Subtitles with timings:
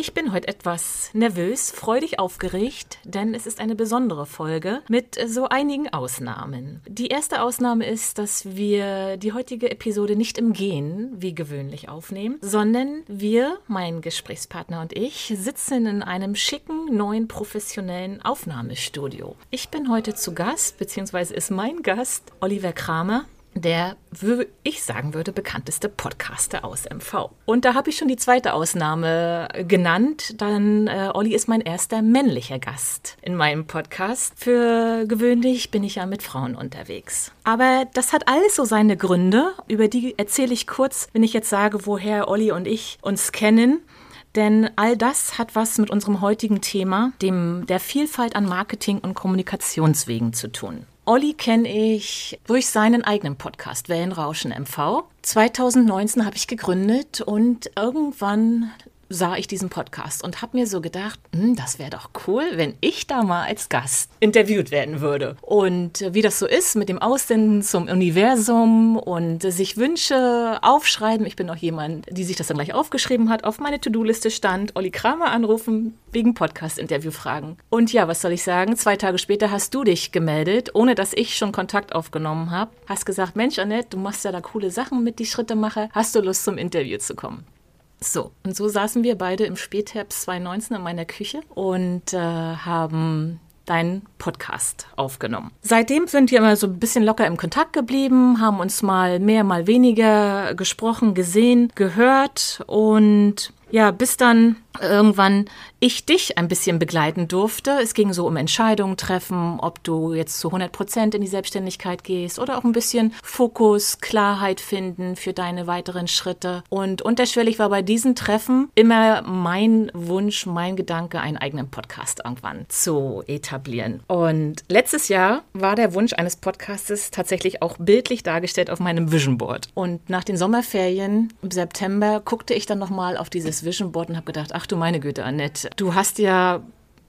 [0.00, 5.46] Ich bin heute etwas nervös, freudig aufgeregt, denn es ist eine besondere Folge mit so
[5.50, 6.80] einigen Ausnahmen.
[6.88, 12.38] Die erste Ausnahme ist, dass wir die heutige Episode nicht im Gehen wie gewöhnlich aufnehmen,
[12.40, 19.36] sondern wir, mein Gesprächspartner und ich, sitzen in einem schicken, neuen, professionellen Aufnahmestudio.
[19.50, 25.14] Ich bin heute zu Gast, beziehungsweise ist mein Gast Oliver Kramer der, wie ich sagen
[25.14, 27.30] würde, bekannteste Podcaster aus MV.
[27.44, 30.40] Und da habe ich schon die zweite Ausnahme genannt.
[30.40, 34.34] Dann, äh, Olli ist mein erster männlicher Gast in meinem Podcast.
[34.36, 37.32] Für gewöhnlich bin ich ja mit Frauen unterwegs.
[37.44, 39.52] Aber das hat alles so seine Gründe.
[39.68, 43.80] Über die erzähle ich kurz, wenn ich jetzt sage, woher Olli und ich uns kennen.
[44.36, 49.14] Denn all das hat was mit unserem heutigen Thema, dem der Vielfalt an Marketing und
[49.14, 50.86] Kommunikationswegen zu tun.
[51.10, 55.02] Olli kenne ich durch seinen eigenen Podcast Wellenrauschen MV.
[55.22, 58.70] 2019 habe ich gegründet und irgendwann
[59.10, 62.74] sah ich diesen Podcast und habe mir so gedacht, hm, das wäre doch cool, wenn
[62.80, 65.36] ich da mal als Gast interviewt werden würde.
[65.42, 71.26] Und wie das so ist mit dem Aussenden zum Universum und sich Wünsche aufschreiben.
[71.26, 74.76] Ich bin auch jemand, die sich das dann gleich aufgeschrieben hat, auf meine To-Do-Liste stand,
[74.76, 77.56] Olli Kramer anrufen, wegen Podcast-Interview fragen.
[77.68, 78.76] Und ja, was soll ich sagen?
[78.76, 82.70] Zwei Tage später hast du dich gemeldet, ohne dass ich schon Kontakt aufgenommen habe.
[82.86, 85.88] Hast gesagt, Mensch, Annette, du machst ja da coole Sachen mit die Schritte mache.
[85.92, 87.44] Hast du Lust zum Interview zu kommen?
[88.02, 93.40] So, und so saßen wir beide im Spätherbst 2019 in meiner Küche und äh, haben
[93.66, 95.52] deinen Podcast aufgenommen.
[95.62, 99.44] Seitdem sind wir immer so ein bisschen locker im Kontakt geblieben, haben uns mal mehr,
[99.44, 105.44] mal weniger gesprochen, gesehen, gehört und ja, bis dann irgendwann
[105.80, 107.78] ich dich ein bisschen begleiten durfte.
[107.82, 112.04] Es ging so um Entscheidungen treffen, ob du jetzt zu 100 Prozent in die Selbstständigkeit
[112.04, 116.62] gehst oder auch ein bisschen Fokus, Klarheit finden für deine weiteren Schritte.
[116.68, 122.66] Und unterschwellig war bei diesen Treffen immer mein Wunsch, mein Gedanke, einen eigenen Podcast irgendwann
[122.68, 124.02] zu etablieren.
[124.06, 129.38] Und letztes Jahr war der Wunsch eines Podcastes tatsächlich auch bildlich dargestellt auf meinem Vision
[129.38, 129.68] Board.
[129.72, 134.16] Und nach den Sommerferien im September guckte ich dann nochmal auf dieses Vision Board und
[134.16, 136.62] habe gedacht, ach du meine Güte, Annette, du hast ja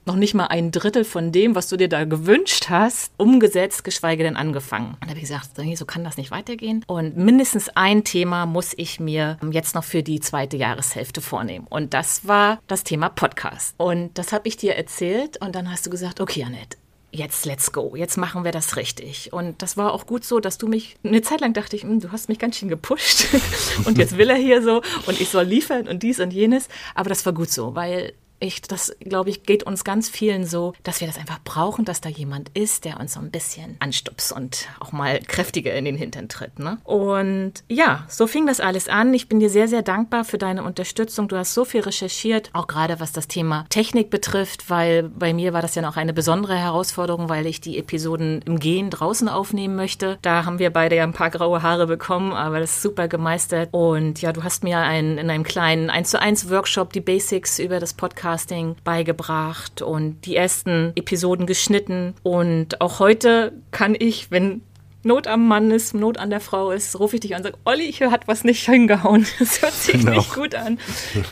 [0.04, 4.24] noch nicht mal ein Drittel von dem, was du dir da gewünscht hast, umgesetzt, geschweige
[4.24, 4.94] denn angefangen.
[4.94, 6.84] Und da habe ich gesagt, so kann das nicht weitergehen.
[6.86, 11.66] Und mindestens ein Thema muss ich mir jetzt noch für die zweite Jahreshälfte vornehmen.
[11.68, 13.74] Und das war das Thema Podcast.
[13.78, 16.76] Und das habe ich dir erzählt und dann hast du gesagt, okay, Annette,
[17.12, 19.32] jetzt let's go, jetzt machen wir das richtig.
[19.32, 22.00] Und das war auch gut so, dass du mich, eine Zeit lang dachte ich, hm,
[22.00, 23.26] du hast mich ganz schön gepusht
[23.84, 26.68] und jetzt will er hier so und ich soll liefern und dies und jenes.
[26.94, 30.74] Aber das war gut so, weil ich, das glaube ich, geht uns ganz vielen so,
[30.82, 34.32] dass wir das einfach brauchen, dass da jemand ist, der uns so ein bisschen anstupst
[34.32, 36.58] und auch mal kräftiger in den Hintern tritt.
[36.58, 36.78] Ne?
[36.84, 39.14] Und ja, so fing das alles an.
[39.14, 41.28] Ich bin dir sehr, sehr dankbar für deine Unterstützung.
[41.28, 45.52] Du hast so viel recherchiert, auch gerade was das Thema Technik betrifft, weil bei mir
[45.52, 49.76] war das ja noch eine besondere Herausforderung, weil ich die Episoden im Gehen draußen aufnehmen
[49.76, 50.18] möchte.
[50.22, 53.68] Da haben wir beide ja ein paar graue Haare bekommen, aber das ist super gemeistert.
[53.72, 57.58] Und ja, du hast mir ein, in einem kleinen 1 zu 1 Workshop die Basics
[57.58, 62.14] über das Podcast Podcasting beigebracht und die ersten Episoden geschnitten.
[62.22, 64.62] Und auch heute kann ich, wenn
[65.04, 67.58] Not am Mann ist, Not an der Frau ist, rufe ich dich an und sage,
[67.64, 69.26] Olli, hier hat was nicht hingehauen.
[69.42, 70.12] Das hört sich genau.
[70.12, 70.78] nicht gut an.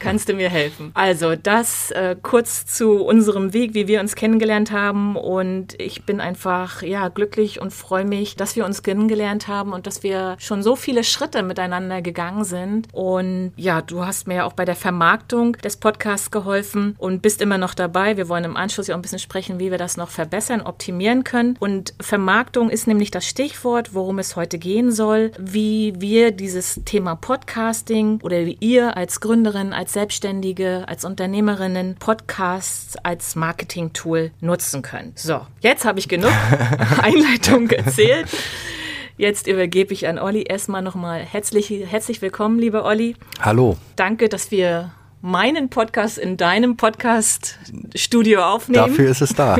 [0.00, 0.90] Kannst du mir helfen?
[0.94, 5.14] Also das äh, kurz zu unserem Weg, wie wir uns kennengelernt haben.
[5.14, 9.86] Und ich bin einfach ja glücklich und freue mich, dass wir uns kennengelernt haben und
[9.86, 12.88] dass wir schon so viele Schritte miteinander gegangen sind.
[12.92, 17.40] Und ja, du hast mir ja auch bei der Vermarktung des Podcasts geholfen und bist
[17.40, 18.16] immer noch dabei.
[18.16, 21.22] Wir wollen im Anschluss ja auch ein bisschen sprechen, wie wir das noch verbessern, optimieren
[21.22, 21.56] können.
[21.60, 26.80] Und Vermarktung ist nämlich das Stichwort Stichwort, worum es heute gehen soll, wie wir dieses
[26.86, 34.80] Thema Podcasting oder wie ihr als Gründerin, als Selbstständige, als Unternehmerinnen Podcasts als Marketing-Tool nutzen
[34.80, 35.18] könnt.
[35.18, 36.32] So, jetzt habe ich genug
[37.02, 38.28] Einleitung erzählt.
[39.18, 43.14] Jetzt übergebe ich an Olli erstmal nochmal herzlich, herzlich willkommen, lieber Olli.
[43.42, 43.76] Hallo.
[43.94, 44.90] Danke, dass wir
[45.22, 48.88] meinen Podcast in deinem Podcast-Studio aufnehmen.
[48.88, 49.58] Dafür ist es da.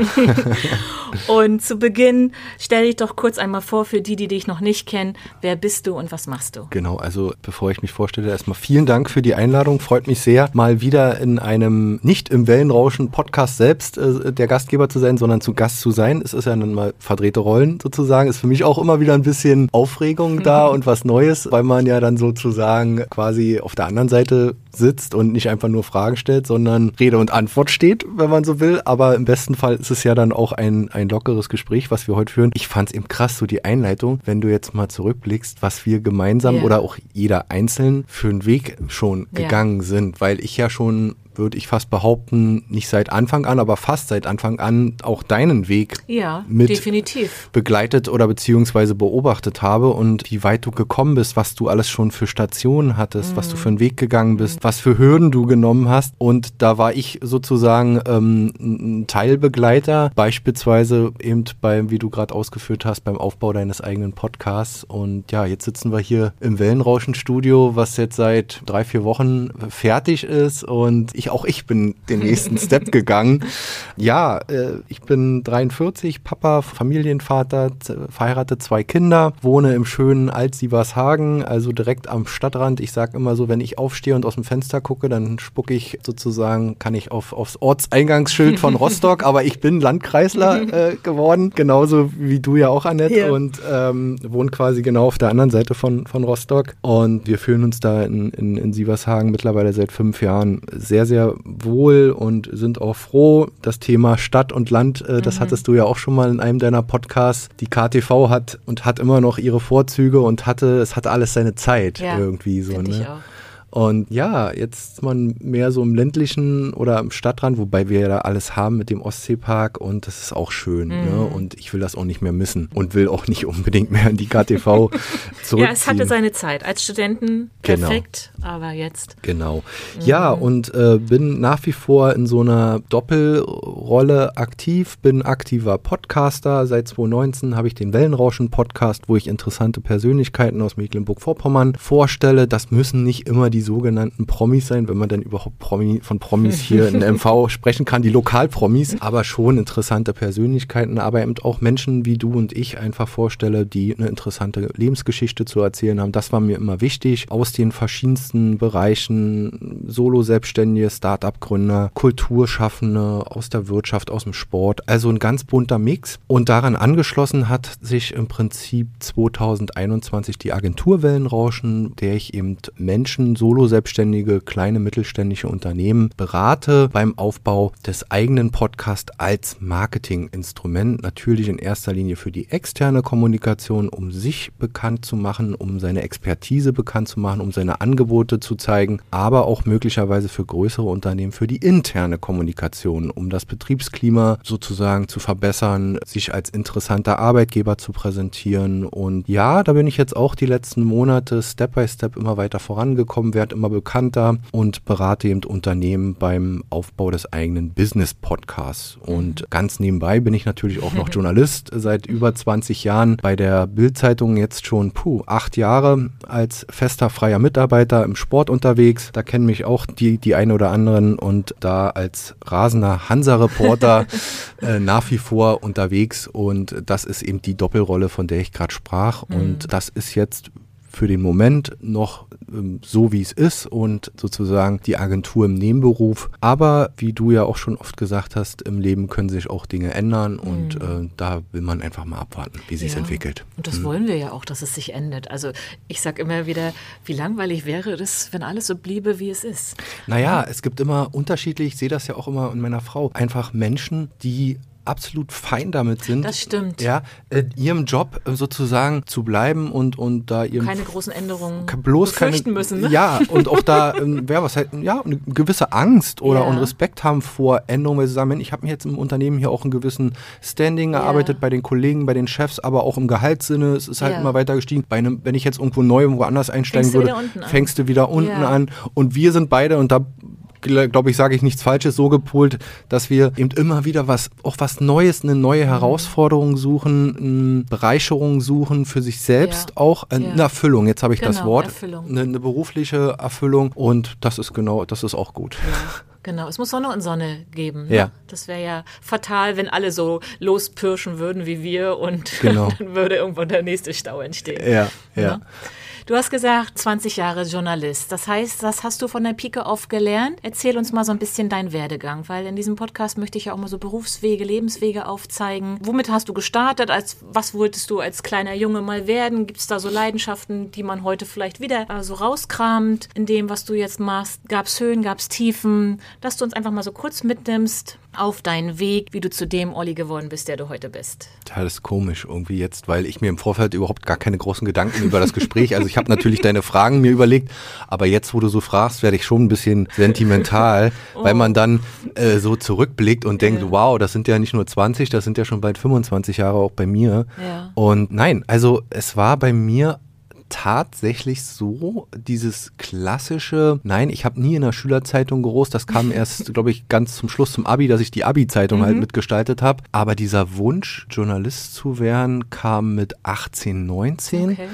[1.29, 4.89] und zu Beginn stell dich doch kurz einmal vor für die, die dich noch nicht
[4.89, 5.17] kennen.
[5.43, 6.67] Wer bist du und was machst du?
[6.71, 9.81] Genau, also bevor ich mich vorstelle, erstmal vielen Dank für die Einladung.
[9.81, 14.89] Freut mich sehr, mal wieder in einem nicht im Wellenrauschen Podcast selbst äh, der Gastgeber
[14.89, 16.23] zu sein, sondern zu Gast zu sein.
[16.25, 18.31] Es ist ja dann mal verdrehte Rollen sozusagen.
[18.31, 21.85] Ist für mich auch immer wieder ein bisschen Aufregung da und was Neues, weil man
[21.85, 26.47] ja dann sozusagen quasi auf der anderen Seite sitzt und nicht einfach nur Fragen stellt,
[26.47, 28.81] sondern Rede und Antwort steht, wenn man so will.
[28.85, 32.17] Aber im besten Fall ist es ja dann auch ein, ein lockeres Gespräch, was wir
[32.17, 32.51] heute führen.
[32.55, 36.01] Ich fand es eben krass, so die Einleitung, wenn du jetzt mal zurückblickst, was wir
[36.01, 36.65] gemeinsam yeah.
[36.65, 39.43] oder auch jeder einzeln für einen Weg schon yeah.
[39.43, 43.77] gegangen sind, weil ich ja schon würde ich fast behaupten, nicht seit Anfang an, aber
[43.77, 47.51] fast seit Anfang an auch deinen Weg ja, mit definitiv.
[47.53, 52.11] begleitet oder beziehungsweise beobachtet habe und wie weit du gekommen bist, was du alles schon
[52.11, 53.37] für Stationen hattest, mhm.
[53.37, 54.65] was du für einen Weg gegangen bist, mhm.
[54.65, 56.15] was für Hürden du genommen hast.
[56.19, 62.85] Und da war ich sozusagen ähm, ein Teilbegleiter, beispielsweise eben beim, wie du gerade ausgeführt
[62.85, 64.85] hast, beim Aufbau deines eigenen Podcasts.
[64.85, 70.25] Und ja, jetzt sitzen wir hier im Wellenrauschen-Studio, was jetzt seit drei, vier Wochen fertig
[70.25, 73.45] ist und ich auch ich bin den nächsten Step gegangen.
[73.97, 77.71] Ja, äh, ich bin 43, Papa, Familienvater,
[78.09, 82.81] verheiratet, zwei Kinder, wohne im schönen Alt-Sievershagen, also direkt am Stadtrand.
[82.81, 85.99] Ich sage immer so, wenn ich aufstehe und aus dem Fenster gucke, dann spucke ich
[86.05, 92.11] sozusagen, kann ich auf, aufs Ortseingangsschild von Rostock, aber ich bin Landkreisler äh, geworden, genauso
[92.19, 93.31] wie du ja auch, Annette, ja.
[93.31, 96.75] und ähm, wohne quasi genau auf der anderen Seite von, von Rostock.
[96.83, 101.35] Und wir fühlen uns da in, in, in Sievershagen mittlerweile seit fünf Jahren sehr, sehr
[101.45, 103.49] wohl und sind auch froh.
[103.61, 105.41] Das Thema Stadt und Land, äh, das mhm.
[105.41, 107.51] hattest du ja auch schon mal in einem deiner Podcasts.
[107.61, 111.55] Die KTV hat und hat immer noch ihre Vorzüge und hatte, es hat alles seine
[111.55, 112.81] Zeit ja, irgendwie so.
[112.81, 112.89] Ne?
[112.89, 113.19] Ich auch.
[113.71, 118.09] Und ja, jetzt ist man mehr so im ländlichen oder im Stadtrand, wobei wir ja
[118.09, 120.89] da alles haben mit dem Ostseepark und das ist auch schön.
[120.89, 120.97] Ne?
[120.97, 121.05] Mhm.
[121.05, 121.25] Ne?
[121.25, 124.17] Und ich will das auch nicht mehr missen und will auch nicht unbedingt mehr in
[124.17, 124.65] die KTV
[125.45, 125.59] zurückziehen.
[125.59, 126.65] ja, es hatte seine Zeit.
[126.65, 127.87] Als Studenten genau.
[127.87, 128.49] perfekt, genau.
[128.49, 129.23] aber jetzt.
[129.23, 129.59] Genau.
[129.59, 130.07] Mhm.
[130.07, 136.67] Ja, und äh, bin nach wie vor in so einer Doppelrolle aktiv, bin aktiver Podcaster.
[136.67, 142.49] Seit 2019 habe ich den Wellenrauschen-Podcast, wo ich interessante Persönlichkeiten aus Mecklenburg-Vorpommern vorstelle.
[142.49, 146.19] Das müssen nicht immer die die sogenannten Promis sein, wenn man denn überhaupt Promi, von
[146.19, 151.61] Promis hier in MV sprechen kann, die Lokalpromis, aber schon interessante Persönlichkeiten, aber eben auch
[151.61, 156.11] Menschen wie du und ich einfach vorstelle, die eine interessante Lebensgeschichte zu erzählen haben.
[156.11, 164.11] Das war mir immer wichtig, aus den verschiedensten Bereichen, Solo-Selbstständige, Start-up-Gründer, Kulturschaffende, aus der Wirtschaft,
[164.11, 166.19] aus dem Sport, also ein ganz bunter Mix.
[166.29, 173.37] Und daran angeschlossen hat sich im Prinzip 2021 die Agentur Wellenrauschen, der ich eben Menschen
[173.37, 181.03] so Solo-Selbstständige, kleine mittelständische Unternehmen berate beim Aufbau des eigenen Podcasts als Marketinginstrument.
[181.03, 186.03] Natürlich in erster Linie für die externe Kommunikation, um sich bekannt zu machen, um seine
[186.03, 191.33] Expertise bekannt zu machen, um seine Angebote zu zeigen, aber auch möglicherweise für größere Unternehmen
[191.33, 197.91] für die interne Kommunikation, um das Betriebsklima sozusagen zu verbessern, sich als interessanter Arbeitgeber zu
[197.91, 198.85] präsentieren.
[198.85, 202.61] Und ja, da bin ich jetzt auch die letzten Monate Step by Step immer weiter
[202.61, 208.99] vorangekommen werde immer bekannter und berate eben Unternehmen beim Aufbau des eigenen Business-Podcasts.
[209.01, 209.47] Und mhm.
[209.49, 214.37] ganz nebenbei bin ich natürlich auch noch Journalist seit über 20 Jahren bei der Bild-Zeitung
[214.37, 219.09] jetzt schon puh, acht Jahre als fester freier Mitarbeiter im Sport unterwegs.
[219.15, 224.05] Da kennen mich auch die, die ein oder anderen und da als rasender Hansa-Reporter
[224.61, 226.27] äh, nach wie vor unterwegs.
[226.27, 229.27] Und das ist eben die Doppelrolle, von der ich gerade sprach.
[229.31, 229.37] Mhm.
[229.37, 230.51] Und das ist jetzt
[231.01, 236.29] für den Moment noch ähm, so, wie es ist und sozusagen die Agentur im Nebenberuf.
[236.43, 239.95] Aber wie du ja auch schon oft gesagt hast, im Leben können sich auch Dinge
[239.95, 241.07] ändern und mhm.
[241.07, 242.99] äh, da will man einfach mal abwarten, wie sich ja.
[242.99, 243.47] entwickelt.
[243.57, 243.85] Und das mhm.
[243.85, 245.31] wollen wir ja auch, dass es sich ändert.
[245.31, 245.53] Also
[245.89, 246.75] ich sage immer wieder,
[247.07, 249.79] wie langweilig wäre es, wenn alles so bliebe, wie es ist.
[250.07, 250.47] Naja, ja.
[250.51, 254.11] es gibt immer unterschiedlich, ich sehe das ja auch immer in meiner Frau, einfach Menschen,
[254.23, 254.59] die
[254.91, 256.23] absolut fein damit sind.
[256.25, 256.83] Das stimmt.
[256.83, 260.67] Ja, äh, ihrem Job äh, sozusagen zu bleiben und, und da ihren.
[260.67, 262.81] Keine großen Änderungen bloß keine, müssen.
[262.81, 262.89] Ne?
[262.89, 266.47] Ja, und auch da, ähm, wer was halt, ja, eine gewisse Angst oder Ja.
[266.47, 269.51] und Respekt haben vor Änderungen, weil sie sagen, ich habe mir jetzt im Unternehmen hier
[269.51, 273.77] auch einen gewissen Standing erarbeitet bei den Kollegen, bei den Chefs, aber auch im Gehaltssinne.
[273.77, 274.21] Es ist halt Ja.
[274.21, 274.85] immer weiter gestiegen.
[274.89, 277.49] Bei einem, wenn ich jetzt irgendwo neu woanders einsteigen Fängst du würde, an.
[277.49, 278.49] fängst du wieder unten Ja.
[278.49, 278.71] an.
[278.95, 280.05] Und wir sind beide, und da
[280.61, 284.57] glaube ich, sage ich nichts Falsches, so gepolt, dass wir eben immer wieder was, auch
[284.59, 285.69] was Neues, eine neue Mhm.
[285.69, 289.77] Herausforderung suchen, eine Bereicherung suchen für sich selbst Ja.
[289.77, 290.31] auch, äh, Ja.
[290.33, 292.09] eine Erfüllung, jetzt habe ich das Genau, Wort, Erfüllung.
[292.09, 295.57] Eine, eine berufliche Erfüllung und das ist genau, das ist auch gut.
[296.23, 297.89] Genau, es muss Sonne und Sonne geben.
[297.89, 297.97] Ne?
[297.97, 298.11] Ja.
[298.27, 302.69] Das wäre ja fatal, wenn alle so lospirschen würden wie wir und Genau.
[302.79, 304.61] dann würde irgendwo der nächste Stau entstehen.
[304.71, 305.39] Ja, ja.
[305.39, 305.41] Ne?
[306.11, 308.11] Du hast gesagt, 20 Jahre Journalist.
[308.11, 310.41] Das heißt, das hast du von der Pike auf gelernt.
[310.43, 313.53] Erzähl uns mal so ein bisschen deinen Werdegang, weil in diesem Podcast möchte ich ja
[313.53, 315.79] auch mal so Berufswege, Lebenswege aufzeigen.
[315.81, 316.91] Womit hast du gestartet?
[316.91, 319.47] Als was wolltest du als kleiner Junge mal werden?
[319.47, 323.49] Gibt es da so Leidenschaften, die man heute vielleicht wieder äh, so rauskramt in dem,
[323.49, 324.41] was du jetzt machst?
[324.49, 326.01] Gab es Höhen, gab es Tiefen?
[326.21, 329.73] Dass du uns einfach mal so kurz mitnimmst auf deinen Weg, wie du zu dem
[329.73, 331.29] Olli geworden bist, der du heute bist.
[331.49, 334.65] Ja, das ist komisch irgendwie jetzt, weil ich mir im Vorfeld überhaupt gar keine großen
[334.67, 337.51] Gedanken über das Gespräch, also ich habe natürlich deine Fragen mir überlegt,
[337.89, 341.81] aber jetzt, wo du so fragst, werde ich schon ein bisschen sentimental, weil man dann
[342.15, 343.71] äh, so zurückblickt und denkt, Ja.
[343.71, 346.71] wow, das sind ja nicht nur 20, das sind ja schon bald 25 Jahre auch
[346.73, 347.27] bei mir.
[347.43, 347.71] Ja.
[347.75, 349.99] Und nein, also es war bei mir
[350.51, 356.53] tatsächlich so, dieses klassische, nein, ich habe nie in der Schülerzeitung gerost, das kam erst,
[356.53, 359.83] glaube ich, ganz zum Schluss zum Abi, dass ich die Abi-Zeitung halt mitgestaltet habe.
[359.93, 364.51] Aber dieser Wunsch, Journalist zu werden, kam mit 18, 19.
[364.51, 364.69] Okay.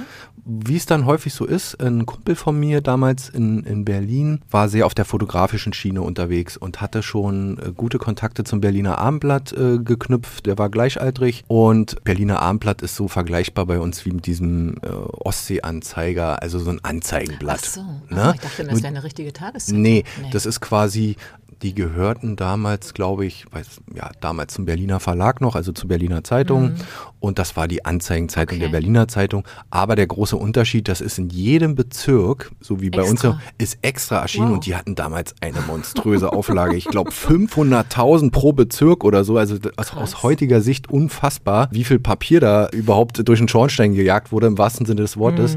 [0.48, 4.68] Wie es dann häufig so ist, ein Kumpel von mir damals in, in Berlin war
[4.68, 9.52] sehr auf der fotografischen Schiene unterwegs und hatte schon äh, gute Kontakte zum Berliner Abendblatt
[9.52, 10.46] äh, geknüpft.
[10.46, 14.88] Der war gleichaltrig und Berliner Abendblatt ist so vergleichbar bei uns wie mit diesem äh,
[14.88, 17.62] Ostsee-Anzeiger, also so ein Anzeigenblatt.
[17.62, 17.80] Ach so.
[18.08, 18.22] Ne?
[18.22, 19.82] Ah, ich dachte, das wäre eine richtige Tageszeitung.
[19.82, 21.16] Nee, das ist quasi,
[21.62, 26.22] die gehörten damals, glaube ich, weiß, ja, damals zum Berliner Verlag noch, also zur Berliner
[26.22, 26.74] Zeitung.
[27.18, 28.62] Und das war die Anzeigenzeitung Mhm.
[28.62, 28.70] Okay.
[28.70, 29.44] der Berliner Zeitung.
[29.70, 33.30] Aber der große Unterschied, das ist in jedem Bezirk, so wie bei Extra.
[33.30, 34.48] uns, ist extra erschienen.
[34.48, 34.54] Wow.
[34.56, 36.76] Und die hatten damals eine monströse Auflage.
[36.76, 39.38] Ich glaube, 500.000 pro Bezirk oder so.
[39.38, 44.30] Also aus, aus heutiger Sicht unfassbar, wie viel Papier da überhaupt durch den Schornstein gejagt
[44.30, 45.56] wurde, im wahrsten Sinne des Wortes.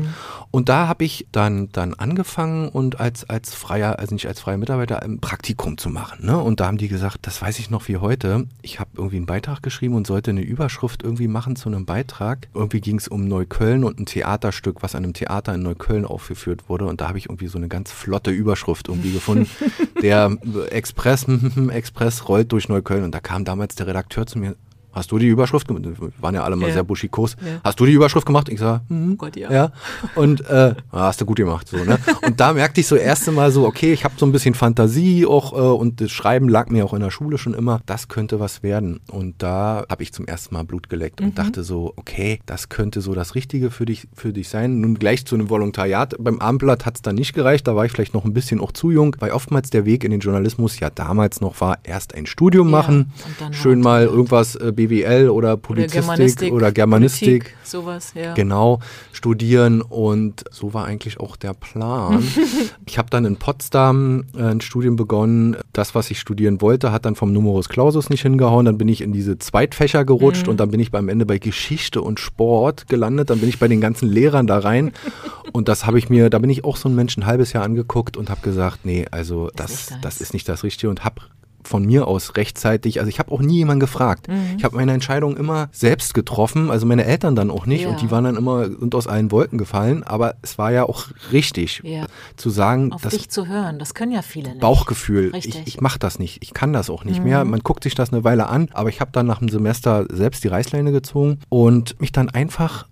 [0.51, 4.57] Und da habe ich dann, dann angefangen und als, als freier, also nicht als freier
[4.57, 6.25] Mitarbeiter, ein Praktikum zu machen.
[6.25, 6.37] Ne?
[6.37, 8.47] Und da haben die gesagt, das weiß ich noch wie heute.
[8.63, 12.47] Ich habe irgendwie einen Beitrag geschrieben und sollte eine Überschrift irgendwie machen zu einem Beitrag.
[12.55, 16.67] Irgendwie ging es um Neukölln und ein Theaterstück, was an einem Theater in Neukölln aufgeführt
[16.67, 16.85] wurde.
[16.85, 19.49] Und da habe ich irgendwie so eine ganz flotte Überschrift irgendwie gefunden.
[20.01, 20.35] Der
[20.71, 21.27] Express,
[21.69, 23.03] Express rollt durch Neukölln.
[23.03, 24.55] Und da kam damals der Redakteur zu mir.
[24.91, 25.83] Hast du die Überschrift gemacht?
[25.85, 26.73] Wir waren ja alle mal Ja.
[26.73, 27.35] sehr buschikos.
[27.45, 27.61] Ja.
[27.63, 28.49] Hast du die Überschrift gemacht?
[28.49, 29.51] Ich sage, hm, Gott, ja.
[29.51, 29.71] ja.
[30.15, 31.67] Und äh, ah, hast du gut gemacht.
[31.67, 31.99] So, ne?
[32.25, 35.25] Und da merkte ich so erste Mal so, okay, ich habe so ein bisschen Fantasie
[35.25, 38.39] auch äh, und das Schreiben lag mir auch in der Schule schon immer, das könnte
[38.39, 38.99] was werden.
[39.11, 43.01] Und da habe ich zum ersten Mal Blut geleckt und dachte so, okay, das könnte
[43.01, 44.79] so das Richtige für dich, für dich sein.
[44.81, 46.15] Nun gleich zu einem Volontariat.
[46.19, 48.71] Beim Abendblatt hat es dann nicht gereicht, da war ich vielleicht noch ein bisschen auch
[48.71, 52.25] zu jung, weil oftmals der Weg in den Journalismus ja damals noch war, erst ein
[52.25, 53.11] Studium machen,
[53.51, 57.43] schön halt, mal irgendwas äh, BWL oder Publizistik oder Germanistik.
[57.43, 58.33] Politik, sowas, ja.
[58.33, 58.79] Genau,
[59.11, 62.23] studieren und so war eigentlich auch der Plan.
[62.85, 65.57] ich habe dann in Potsdam äh, ein Studium begonnen.
[65.73, 68.65] Das, was ich studieren wollte, hat dann vom Numerus Clausus nicht hingehauen.
[68.65, 72.01] Dann bin ich in diese Zweitfächer gerutscht und dann bin ich beim Ende bei Geschichte
[72.01, 73.29] und Sport gelandet.
[73.29, 74.93] Dann bin ich bei den ganzen Lehrern da rein
[75.51, 77.65] und das habe ich mir, da bin ich auch so ein Mensch ein halbes Jahr
[77.65, 81.21] angeguckt und habe gesagt, nee, also das, das ist nicht das Richtige und habe
[81.69, 84.27] von mir aus rechtzeitig, also ich habe auch nie jemanden gefragt.
[84.57, 87.89] Ich habe meine Entscheidung immer selbst getroffen, also meine Eltern dann auch nicht Ja.
[87.89, 91.05] und die waren dann immer sind aus allen Wolken gefallen, aber es war ja auch
[91.31, 92.07] richtig Ja.
[92.35, 94.59] zu sagen, Auf dich zu hören, das können ja viele nicht.
[94.61, 95.55] Bauchgefühl, Richtig.
[95.55, 95.61] Mhm.
[95.65, 97.45] ich, ich mache das nicht, ich kann das auch nicht mehr.
[97.45, 100.43] Man guckt sich das eine Weile an, aber ich habe dann nach einem Semester selbst
[100.43, 102.87] die Reißleine gezogen und mich dann einfach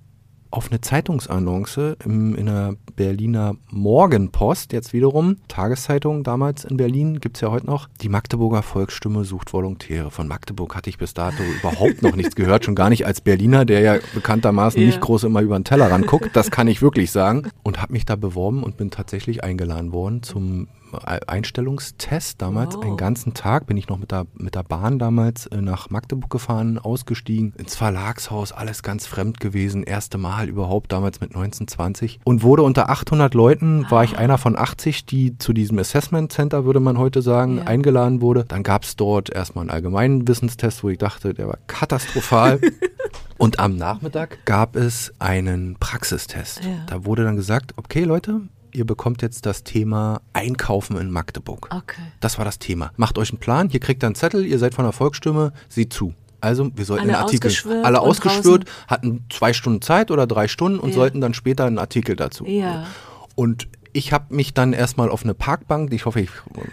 [0.51, 7.37] auf eine Zeitungsannonce im, in der Berliner Morgenpost, jetzt wiederum, Tageszeitung damals in Berlin, gibt
[7.37, 10.11] es ja heute noch, die Magdeburger Volksstimme sucht Volontäre.
[10.11, 13.65] Von Magdeburg hatte ich bis dato überhaupt noch nichts gehört, schon gar nicht als Berliner,
[13.65, 14.87] der ja bekanntermaßen Ja.
[14.87, 17.49] nicht groß immer über den Teller ranguckt, das kann ich wirklich sagen.
[17.63, 20.67] Und habe mich da beworben und bin tatsächlich eingeladen worden zum
[21.47, 22.81] Einstellungstest damals, Oh.
[22.81, 26.29] einen ganzen Tag, bin ich noch mit der, mit der Bahn damals äh, nach Magdeburg
[26.29, 32.43] gefahren, ausgestiegen, ins Verlagshaus, alles ganz fremd gewesen, erste Mal überhaupt, damals mit 1920 und
[32.43, 36.79] wurde unter 800 Leuten, war ich einer von 80, die zu diesem Assessment Center, würde
[36.79, 37.63] man heute sagen, Ja.
[37.63, 38.45] eingeladen wurde.
[38.47, 42.59] Dann gab es dort erstmal einen allgemeinen Wissenstest, wo ich dachte, der war katastrophal.
[43.37, 46.63] Und am Nachmittag gab es einen Praxistest.
[46.63, 46.71] Ja.
[46.87, 48.41] Da wurde dann gesagt, okay Leute,
[48.77, 51.67] ihr bekommt jetzt das Thema Einkaufen in Magdeburg.
[51.75, 52.01] Okay.
[52.19, 52.91] Das war das Thema.
[52.95, 55.91] Macht euch einen Plan, hier kriegt ihr einen Zettel, ihr seid von der Volksstimme, seht
[55.91, 56.13] zu.
[56.39, 60.47] Also wir sollten Alle einen Artikel, ausgeschwört alle ausgeschwört, hatten zwei Stunden Zeit oder drei
[60.47, 60.95] Stunden und Ja.
[60.95, 62.45] sollten dann später einen Artikel dazu.
[62.45, 62.85] Ja.
[63.33, 63.67] Und
[63.97, 66.29] ich habe mich dann erstmal auf eine Parkbank, ich hoffe, ich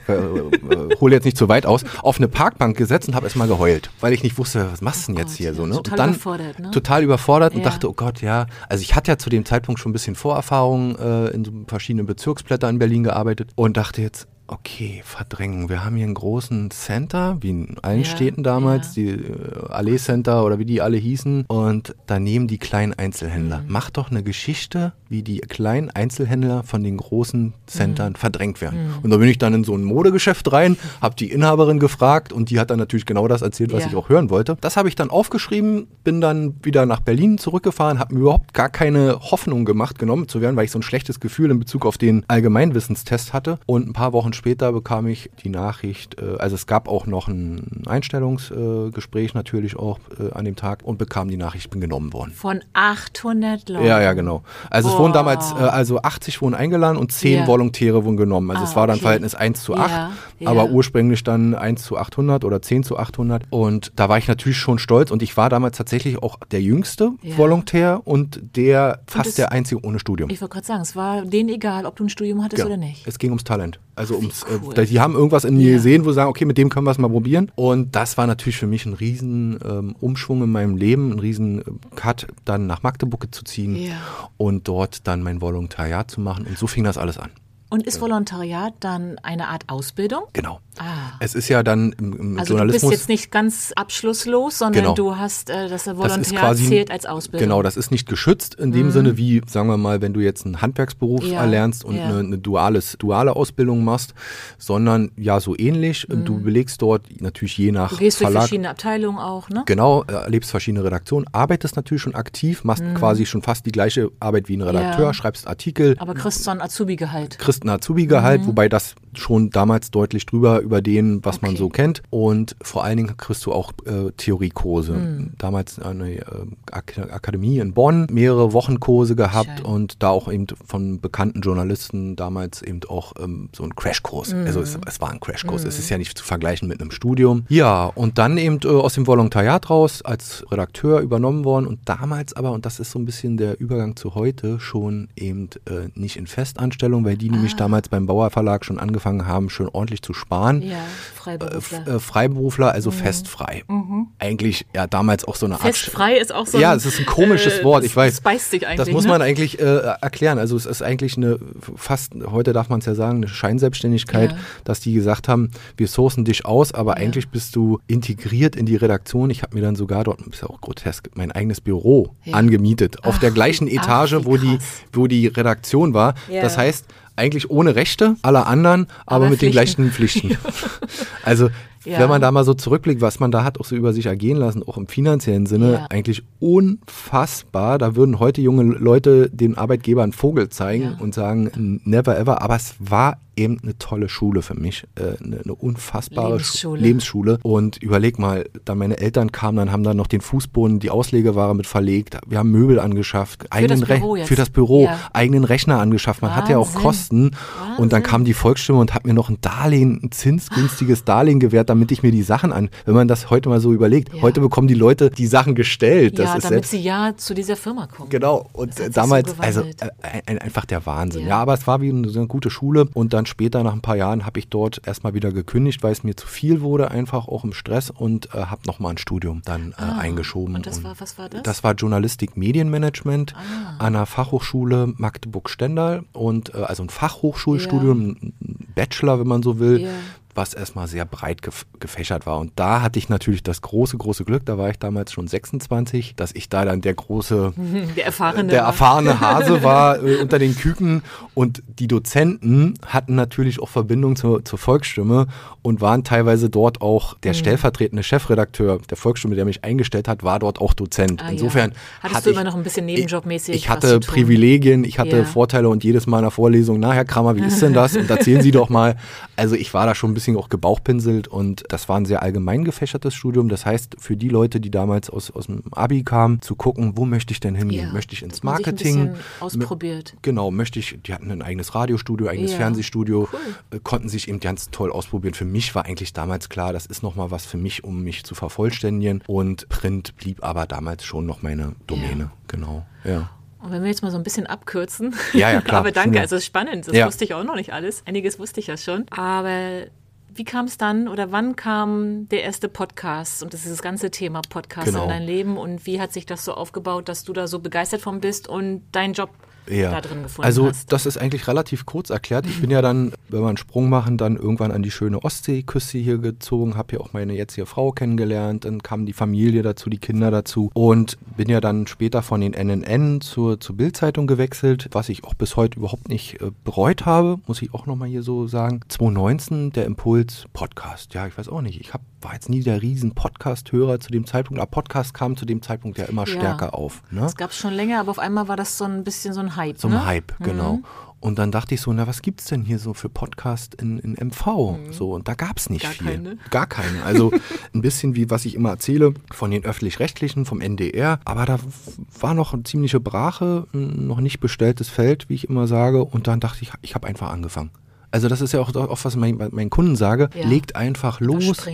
[0.09, 3.49] äh, äh, hole jetzt nicht zu weit aus, auf eine Parkbank gesetzt und habe erstmal
[3.49, 5.75] geheult, weil ich nicht wusste, was machst du denn Oh jetzt Gott, hier so, ne?
[5.77, 6.71] total und dann überfordert, ne?
[6.71, 7.65] total überfordert und Ja.
[7.71, 10.97] dachte, oh Gott, ja, also ich hatte ja zu dem Zeitpunkt schon ein bisschen Vorerfahrung
[10.99, 15.97] äh, in so verschiedenen Bezirksblättern in Berlin gearbeitet und dachte jetzt, okay, Verdrängung, wir haben
[15.97, 19.03] hier einen großen Center, wie in allen Ja, Städten damals, ja.
[19.05, 23.61] die äh, Allee Center oder wie die alle hießen und daneben die kleinen Einzelhändler.
[23.61, 23.65] Mhm.
[23.69, 28.17] Mach doch eine Geschichte, wie die kleinen Einzelhändler von den großen Centern Mhm.
[28.17, 28.95] verdrängt werden.
[29.05, 32.51] Und da bin ich dann in so ein Modegeschäft rein, habe die Inhaberin gefragt und
[32.51, 33.91] die hat dann natürlich genau das erzählt, was Ja.
[33.91, 34.57] ich auch hören wollte.
[34.61, 38.71] Das habe ich dann aufgeschrieben, bin dann wieder nach Berlin zurückgefahren, habe mir überhaupt gar
[38.71, 41.97] keine Hoffnung gemacht, genommen zu werden, weil ich so ein schlechtes Gefühl in Bezug auf
[41.97, 43.59] den Allgemeinwissenstest hatte.
[43.67, 47.29] Und ein paar Wochen später bekam ich die Nachricht, äh, also es gab auch noch
[47.29, 52.13] ein Einstellungsgespräch natürlich auch äh, an dem Tag und bekam die Nachricht, ich bin genommen
[52.13, 52.33] worden.
[52.33, 53.87] Von 800 Leuten.
[53.87, 54.43] Ja, ja, genau.
[54.71, 55.04] Also es Boah.
[55.05, 57.47] Wurden damals, äh, also 80 wurden eingeladen und 10 Ja.
[57.47, 58.51] Volontäre wurden genommen.
[58.51, 59.03] Also Ah, es war dann okay.
[59.03, 60.49] Verhältnis 1 zu 8, Ja, ja.
[60.51, 63.45] aber ursprünglich dann 1 zu 800 oder 10 zu 800.
[63.51, 67.13] Und da war ich natürlich schon stolz und ich war damals tatsächlich auch der jüngste.
[67.37, 70.31] Volontär und der fast es- der einzige ohne Studium.
[70.31, 72.77] Ich wollte gerade sagen, es war denen egal, ob du ein Studium hattest Ja, oder
[72.77, 73.07] nicht.
[73.07, 73.79] Es ging ums Talent.
[73.97, 74.77] Also ums, cool.
[74.79, 75.77] äh, die haben irgendwas in mir Ja.
[75.77, 77.53] gesehen, wo sie sagen, okay, mit dem können wir es mal probieren.
[77.55, 81.61] Und das war natürlich für mich ein riesen ähm, Umschwung in meinem Leben, ein riesen
[81.61, 83.93] äh, Cut, dann nach Magdeburg zu ziehen Ja.
[84.37, 86.47] und dort dann mein Volontariat zu machen.
[86.47, 87.31] Und so fing das alles an.
[87.75, 90.23] Und ist Volontariat dann eine Art Ausbildung?
[90.33, 90.61] Genau.
[90.79, 91.13] Ah.
[91.21, 92.91] Es ist ja dann im, im Also du Journalismus.
[92.91, 94.95] bist jetzt nicht ganz abschlusslos, sondern Genau.
[94.95, 97.41] du hast äh, das das Volontariat ist quasi zählt als Ausbildung.
[97.49, 97.51] Mhm.
[97.51, 100.45] Genau, das ist nicht geschützt in dem Sinne, wie, sagen wir mal, wenn du jetzt
[100.47, 102.05] einen Handwerksberuf Ja, erlernst und ja.
[102.07, 104.15] eine, eine duales, duale Ausbildung machst,
[104.59, 106.07] sondern ja so ähnlich.
[106.09, 107.97] Du belegst dort natürlich je nach Mhm.
[107.97, 108.43] Du gehst durch Verlag.
[108.43, 109.63] verschiedene Abteilungen auch, ne?
[109.67, 114.49] Genau, erlebst verschiedene Redaktionen, arbeitest natürlich schon aktiv, machst quasi schon fast die gleiche Arbeit
[114.49, 115.05] wie ein Redakteur, Mhm.
[115.07, 115.15] Ja.
[115.15, 117.39] schreibst Artikel, Aber kriegst so ein Azubi-Gehalt.
[117.65, 121.55] Ein Azubi-Gehalt, wobei das schon damals deutlich drüber über den, was man Mhm.
[121.57, 121.63] Okay.
[121.63, 122.03] so kennt.
[122.11, 124.93] Und vor allen Dingen kriegst du auch äh, Theoriekurse.
[124.93, 125.33] Mhm.
[125.39, 126.25] Damals eine äh,
[126.73, 129.67] Ak Akademie in Bonn, mehrere Wochenkurse gehabt Schön.
[129.67, 134.35] und da auch eben von bekannten Journalisten damals eben auch ähm, so ein Crashkurs.
[134.35, 134.47] Mhm.
[134.47, 135.65] Also es, es war ein Crashkurs.
[135.65, 137.45] Es ist ja nicht zu vergleichen mit einem Studium.
[137.49, 142.33] Ja, und dann eben äh, aus dem Volontariat raus als Redakteur übernommen worden und damals
[142.35, 146.17] aber, und das ist so ein bisschen der Übergang zu heute, schon eben äh, nicht
[146.17, 147.37] in Festanstellung, weil die Ah.
[147.45, 150.63] Nämlich damals beim Bauer Verlag schon angefangen haben, schon ordentlich zu sparen.
[150.63, 150.81] Ja, Äh,
[151.15, 151.79] Freiberufler.
[151.81, 153.63] f- äh, Freiberufler, also festfrei.
[154.19, 155.63] Eigentlich ja damals auch so eine Art.
[155.63, 158.21] Festfrei ist auch so Ja, ein, es ist ein komisches äh, Wort, ich weiß.
[158.23, 158.77] Das sich eigentlich.
[158.79, 159.11] Das muss ne?
[159.11, 159.65] man eigentlich äh,
[160.01, 160.39] erklären.
[160.39, 161.39] Also es ist eigentlich eine
[161.77, 164.39] fast, heute darf man es ja sagen, eine Scheinselbstständigkeit, Ja.
[164.65, 168.77] dass die gesagt haben, wir sourcen dich aus, aber eigentlich bist du integriert in die
[168.77, 169.31] Redaktion.
[169.31, 172.35] Ich habe mir dann sogar dort, ist ja auch grotesk, mein eigenes Büro Ja.
[172.35, 173.05] angemietet.
[173.05, 174.59] Auf Ach, der gleichen ach, Etage, wie wo die,
[174.93, 176.15] wo die Redaktion war.
[176.29, 176.43] Ja.
[176.43, 179.91] Das heißt, eigentlich ohne Rechte aller anderen, aber, Aber mit den Pflichten.
[179.91, 180.39] gleichen Pflichten.
[181.25, 181.51] also
[181.85, 181.99] Ja.
[181.99, 184.37] wenn man da mal so zurückblickt, was man da hat auch so über sich ergehen
[184.39, 185.87] lassen, auch im finanziellen Sinne, Ja.
[185.91, 187.79] eigentlich unfassbar.
[187.79, 190.97] Da würden heute junge Leute den Arbeitgeber einen Vogel zeigen Ja.
[191.01, 192.43] und sagen, never ever.
[192.43, 196.81] Aber es war eben eine tolle Schule für mich, äh, eine, eine unfassbare Schu- Lebensschule.
[196.81, 197.39] Lebensschule.
[197.43, 201.57] Und überleg mal, da meine Eltern kamen, dann haben dann noch den Fußboden, die Auslegeware
[201.57, 202.17] mit verlegt.
[202.29, 204.29] Wir haben Möbel angeschafft, eigenen das Re- Büro jetzt.
[204.29, 206.23] für das Büro, eigenen Rechner angeschafft.
[206.23, 206.81] Man hat ja auch Wahnsinn.
[206.83, 207.31] Kosten.
[207.77, 208.03] Und dann Wahnsinn.
[208.05, 212.03] kam die Volksstimme und hat mir noch ein Darlehen, ein zinsgünstiges Darlehen gewährt, damit ich
[212.03, 214.15] mir die Sachen an, wenn man das heute mal so überlegt.
[214.15, 214.23] Ja.
[214.23, 216.19] Heute bekommen die Leute die Sachen gestellt.
[216.19, 218.09] Das ja, ist damit sie ja zu dieser Firma kommen.
[218.11, 219.91] Genau, und damals, so also äh,
[220.27, 221.23] ein, einfach der Wahnsinn.
[221.23, 221.29] Ja.
[221.29, 221.39] Ja.
[221.39, 223.97] aber es war wie eine, so eine gute Schule und dann später, nach ein paar
[223.97, 227.45] Jahren, habe ich dort erstmal wieder gekündigt, weil es mir zu viel wurde, einfach auch
[227.45, 230.55] im Stress und äh, habe nochmal ein Studium dann äh, Ah, eingeschoben.
[230.55, 231.43] und das war- was war das?
[231.43, 233.85] Das war Journalistik Medienmanagement Ah.
[233.85, 238.35] an der Fachhochschule Magdeburg-Stendal und äh, also ein Fachhochschulstudium, ein
[238.75, 239.89] Bachelor, wenn man so will.
[240.35, 242.39] Was erstmal sehr breit gef gefächert war.
[242.39, 246.15] Und da hatte ich natürlich das große, große Glück, da war ich damals schon 26,
[246.17, 247.53] dass ich da dann der große,
[247.97, 251.03] der erfahrene, der erfahrene Hase war äh, unter den Küken.
[251.35, 255.27] Und die Dozenten hatten natürlich auch Verbindung zur, zur Volksstimme
[255.63, 257.37] und waren teilweise dort auch der mhm.
[257.37, 261.23] stellvertretende Chefredakteur der Volksstimme, der mich eingestellt hat, war dort auch Dozent.
[261.23, 261.77] Ah, Insofern ja.
[262.03, 263.55] hattest hatte du immer noch ein bisschen nebenjobmäßig.
[263.55, 265.25] Ich, ich hatte Privilegien, ich hatte ja.
[265.25, 267.97] Vorteile und jedes Mal in der Vorlesung, na Herr Kramer, wie ist denn das?
[267.97, 268.97] Und erzählen Sie doch mal.
[269.37, 272.65] Also ich war da schon ein bisschen auch gebauchpinselt und das war ein sehr allgemein
[272.65, 273.49] gefächertes Studium.
[273.49, 277.05] Das heißt, für die Leute, die damals aus, aus dem Abi kamen, zu gucken, wo
[277.05, 277.89] möchte ich denn hingehen?
[277.89, 277.93] Ja.
[277.93, 279.15] Möchte ich ins Marketing?
[279.41, 280.17] Ausprobiert.
[280.23, 282.59] Genau, möchte ich, die hatten ein eigenes Radiostudio, eigenes ja.
[282.59, 283.39] Fernsehstudio, cool.
[283.71, 285.35] Äh, konnten sich eben ganz toll ausprobieren.
[285.35, 288.35] Für mich war eigentlich damals klar, das ist nochmal was für mich, um mich zu
[288.35, 289.23] vervollständigen.
[289.27, 292.25] Und Print blieb aber damals schon noch meine Domäne.
[292.25, 292.33] Ja.
[292.49, 293.31] Genau, ja.
[293.65, 295.15] Und wenn wir jetzt mal so ein bisschen abkürzen.
[295.33, 295.81] Ja, ja, klar.
[295.81, 296.87] aber danke, also es ist spannend.
[296.87, 297.07] Das ja.
[297.07, 298.03] wusste ich auch noch nicht alles.
[298.05, 299.07] Einiges wusste ich ja schon.
[299.11, 299.87] Aber
[300.37, 304.11] wie kam es dann oder wann kam der erste Podcast und das ist das ganze
[304.11, 305.05] Thema Podcast genau.
[305.05, 308.01] in dein Leben und wie hat sich das so aufgebaut, dass du da so begeistert
[308.01, 309.31] von bist und deinen Job
[309.69, 309.91] ja.
[309.91, 310.93] da drin gefunden also, hast?
[310.93, 312.47] das ist eigentlich relativ kurz erklärt.
[312.47, 315.99] Ich bin ja dann, wenn wir einen Sprung machen, dann irgendwann an die schöne Ostseeküste
[315.99, 319.99] hier gezogen, habe hier auch meine jetzige Frau kennengelernt, dann kam die Familie dazu, die
[319.99, 325.09] Kinder dazu und bin ja dann später von den NNN zur, zur Bildzeitung gewechselt, was
[325.09, 328.47] ich auch bis heute überhaupt nicht äh, bereut habe, muss ich auch nochmal hier so
[328.47, 328.81] sagen.
[328.89, 331.15] 2019 der Impuls Podcast.
[331.15, 331.81] Ja, ich weiß auch nicht.
[331.81, 335.45] Ich hab, war jetzt nie der riesen Podcast-Hörer zu dem Zeitpunkt, aber Podcast kam zu
[335.45, 336.39] dem Zeitpunkt ja immer ja.
[336.39, 337.03] stärker auf.
[337.11, 337.21] Ne?
[337.21, 339.57] Das gab es schon länger, aber auf einmal war das so ein bisschen so ein
[339.57, 339.79] Hype.
[339.79, 340.07] So ein ne?
[340.07, 340.77] Hype, genau.
[340.77, 340.85] Mhm.
[341.21, 343.99] Und dann dachte ich so, na, was gibt es denn hier so für Podcast in,
[343.99, 344.47] in MV?
[344.47, 344.93] Mhm.
[344.93, 346.07] So, und da gab es nicht Gar viel.
[346.07, 346.39] Keine.
[346.51, 347.03] Gar keine.
[347.03, 347.31] Also
[347.75, 351.21] ein bisschen wie was ich immer erzähle von den öffentlich-rechtlichen, vom NDR.
[351.25, 351.59] Aber da
[352.21, 356.05] war noch eine ziemliche Brache, noch nicht bestelltes Feld, wie ich immer sage.
[356.05, 357.71] Und dann dachte ich, ich habe einfach angefangen.
[358.11, 360.47] Also das ist ja auch, auch was ich meinen Kunden sage, ja.
[360.47, 361.67] legt einfach los.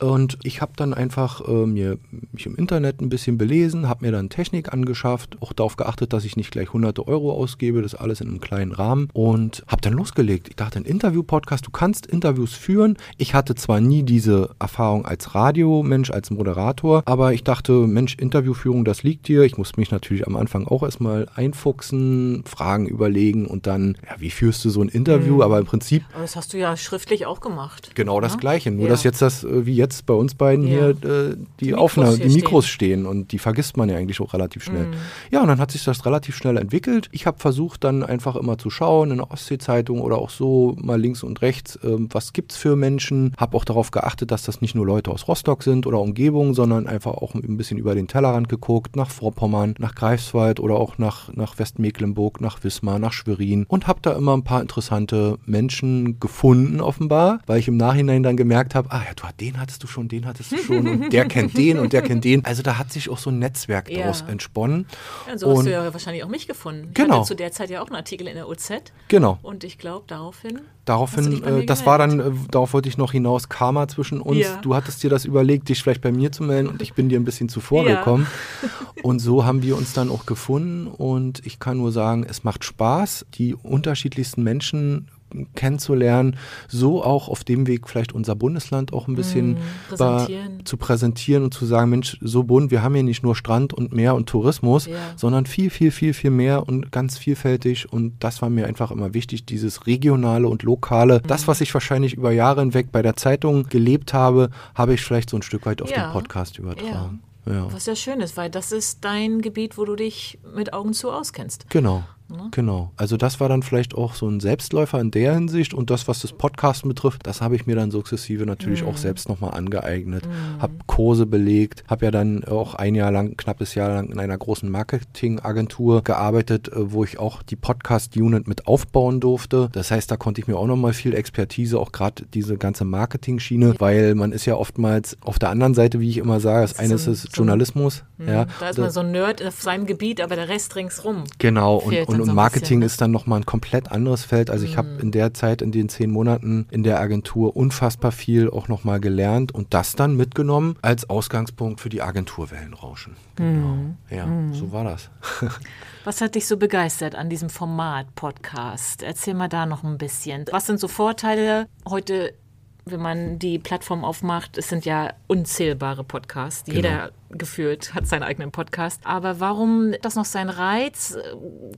[0.00, 1.98] Und ich habe dann einfach äh, mir,
[2.32, 6.24] mich im Internet ein bisschen belesen, habe mir dann Technik angeschafft, auch darauf geachtet, dass
[6.24, 9.92] ich nicht gleich hunderte Euro ausgebe, das alles in einem kleinen Rahmen und habe dann
[9.92, 10.48] losgelegt.
[10.48, 12.96] Ich dachte, ein Interview-Podcast, du kannst Interviews führen.
[13.18, 18.84] Ich hatte zwar nie diese Erfahrung als Radiomensch, als Moderator, aber ich dachte, Mensch, Interviewführung,
[18.84, 19.42] das liegt dir.
[19.42, 24.30] Ich musste mich natürlich am Anfang auch erstmal einfuchsen, Fragen überlegen und dann, ja, wie
[24.30, 25.36] führst du so ein Interview?
[25.36, 25.42] Mhm.
[25.42, 26.04] Aber im Prinzip.
[26.12, 27.90] Aber das hast du ja schriftlich auch gemacht.
[27.94, 28.38] Genau das ja?
[28.38, 28.90] Gleiche, nur ja.
[28.90, 30.70] dass jetzt das, äh, wie jetzt jetzt bei uns beiden ja.
[30.70, 33.00] hier äh, die, die Aufnahme, die Mikros stehen.
[33.00, 33.06] stehen.
[33.06, 34.86] und die vergisst man ja eigentlich auch relativ schnell.
[34.86, 34.94] Mhm.
[35.30, 37.08] Ja, und dann hat sich das relativ schnell entwickelt.
[37.12, 41.00] Ich habe versucht, dann einfach immer zu schauen in der Ostsee-Zeitung oder auch so mal
[41.00, 43.34] links und rechts, äh, was es für Menschen.
[43.36, 46.86] Habe auch darauf geachtet, dass das nicht nur Leute aus Rostock sind oder Umgebung, sondern
[46.86, 51.32] einfach auch ein bisschen über den Tellerrand geguckt, nach Vorpommern, nach Greifswald oder auch nach,
[51.34, 56.80] nach Westmecklenburg, nach Wismar, nach Schwerin und habe da immer ein paar interessante Menschen gefunden
[56.80, 60.08] offenbar, weil ich im Nachhinein dann gemerkt habe, ah ja, du, den hattest du schon,
[60.08, 62.44] den hattest du schon und der kennt den und der kennt den.
[62.44, 64.00] Also da hat sich auch so ein Netzwerk ja.
[64.00, 64.86] daraus entsponnen.
[65.26, 66.90] Ja, so und hast du ja wahrscheinlich auch mich gefunden.
[66.94, 67.08] Genau.
[67.08, 68.70] Ich hatte zu der Zeit ja auch einen Artikel in der OZ.
[69.08, 69.38] Genau.
[69.42, 70.60] Und ich glaube, daraufhin.
[70.84, 74.40] Daraufhin, äh, das war dann, äh, darauf wollte ich noch hinaus, Karma zwischen uns.
[74.40, 74.56] Ja.
[74.56, 77.20] Du hattest dir das überlegt, dich vielleicht bei mir zu melden und ich bin dir
[77.20, 78.26] ein bisschen zuvor gekommen.
[79.02, 82.64] Und so haben wir uns dann auch gefunden und ich kann nur sagen, es macht
[82.64, 85.08] Spaß, die unterschiedlichsten Menschen
[85.54, 86.36] kennenzulernen,
[86.68, 89.56] so auch auf dem Weg vielleicht unser Bundesland auch ein bisschen mm,
[89.88, 90.66] präsentieren.
[90.66, 93.92] zu präsentieren und zu sagen, Mensch, so bunt, wir haben hier nicht nur Strand und
[93.92, 94.96] Meer und Tourismus, ja.
[95.16, 99.14] sondern viel, viel, viel, viel mehr und ganz vielfältig und das war mir einfach immer
[99.14, 101.18] wichtig, dieses regionale und lokale.
[101.18, 101.26] Mm.
[101.26, 105.30] Das, was ich wahrscheinlich über Jahre hinweg bei der Zeitung gelebt habe, habe ich vielleicht
[105.30, 106.08] so ein Stück weit auf ja.
[106.08, 107.20] den Podcast übertragen.
[107.22, 107.30] Ja.
[107.46, 107.72] Ja.
[107.72, 111.10] Was ja schön ist, weil das ist dein Gebiet, wo du dich mit Augen zu
[111.10, 111.68] auskennst.
[111.70, 112.04] Genau.
[112.30, 112.48] Ne?
[112.52, 112.92] Genau.
[112.96, 116.20] Also das war dann vielleicht auch so ein Selbstläufer in der Hinsicht und das, was
[116.20, 118.86] das Podcasten betrifft, das habe ich mir dann sukzessive natürlich mm.
[118.88, 120.26] auch selbst nochmal angeeignet.
[120.26, 120.62] Mm.
[120.62, 124.38] Habe Kurse belegt, habe ja dann auch ein Jahr lang, knappes Jahr lang in einer
[124.38, 129.68] großen Marketingagentur gearbeitet, äh, wo ich auch die Podcast-Unit mit aufbauen durfte.
[129.72, 133.74] Das heißt, da konnte ich mir auch nochmal viel Expertise, auch gerade diese ganze Marketing-Schiene,
[133.78, 136.80] weil man ist ja oftmals auf der anderen Seite, wie ich immer sage, das, das
[136.80, 138.04] eine ist so, Journalismus.
[138.20, 138.46] So, ja.
[138.58, 141.24] Da ist man so ein Nerd auf seinem Gebiet, aber der Rest ringsrum.
[141.38, 141.76] Genau.
[141.76, 144.50] Und, und und, so Marketing bisschen, ist dann nochmal ein komplett anderes Feld.
[144.50, 145.00] Also ich habe mhm.
[145.00, 149.52] in der Zeit, in den zehn Monaten in der Agentur unfassbar viel auch nochmal gelernt
[149.52, 153.16] und das dann mitgenommen als Ausgangspunkt für die Agentur Wellenrauschen.
[153.36, 153.68] Genau.
[153.68, 153.96] Mhm.
[154.10, 154.52] Ja, mhm.
[154.54, 155.10] so war das.
[156.04, 159.02] Was hat dich so begeistert an diesem Format Podcast?
[159.02, 160.46] Erzähl mal da noch ein bisschen.
[160.50, 161.68] Was sind so Vorteile?
[161.88, 162.34] Heute
[162.90, 166.64] wenn man die Plattform aufmacht, es sind ja unzählbare Podcasts.
[166.64, 166.76] Genau.
[166.76, 169.00] Jeder gefühlt hat seinen eigenen Podcast.
[169.04, 171.16] Aber warum das noch sein Reiz?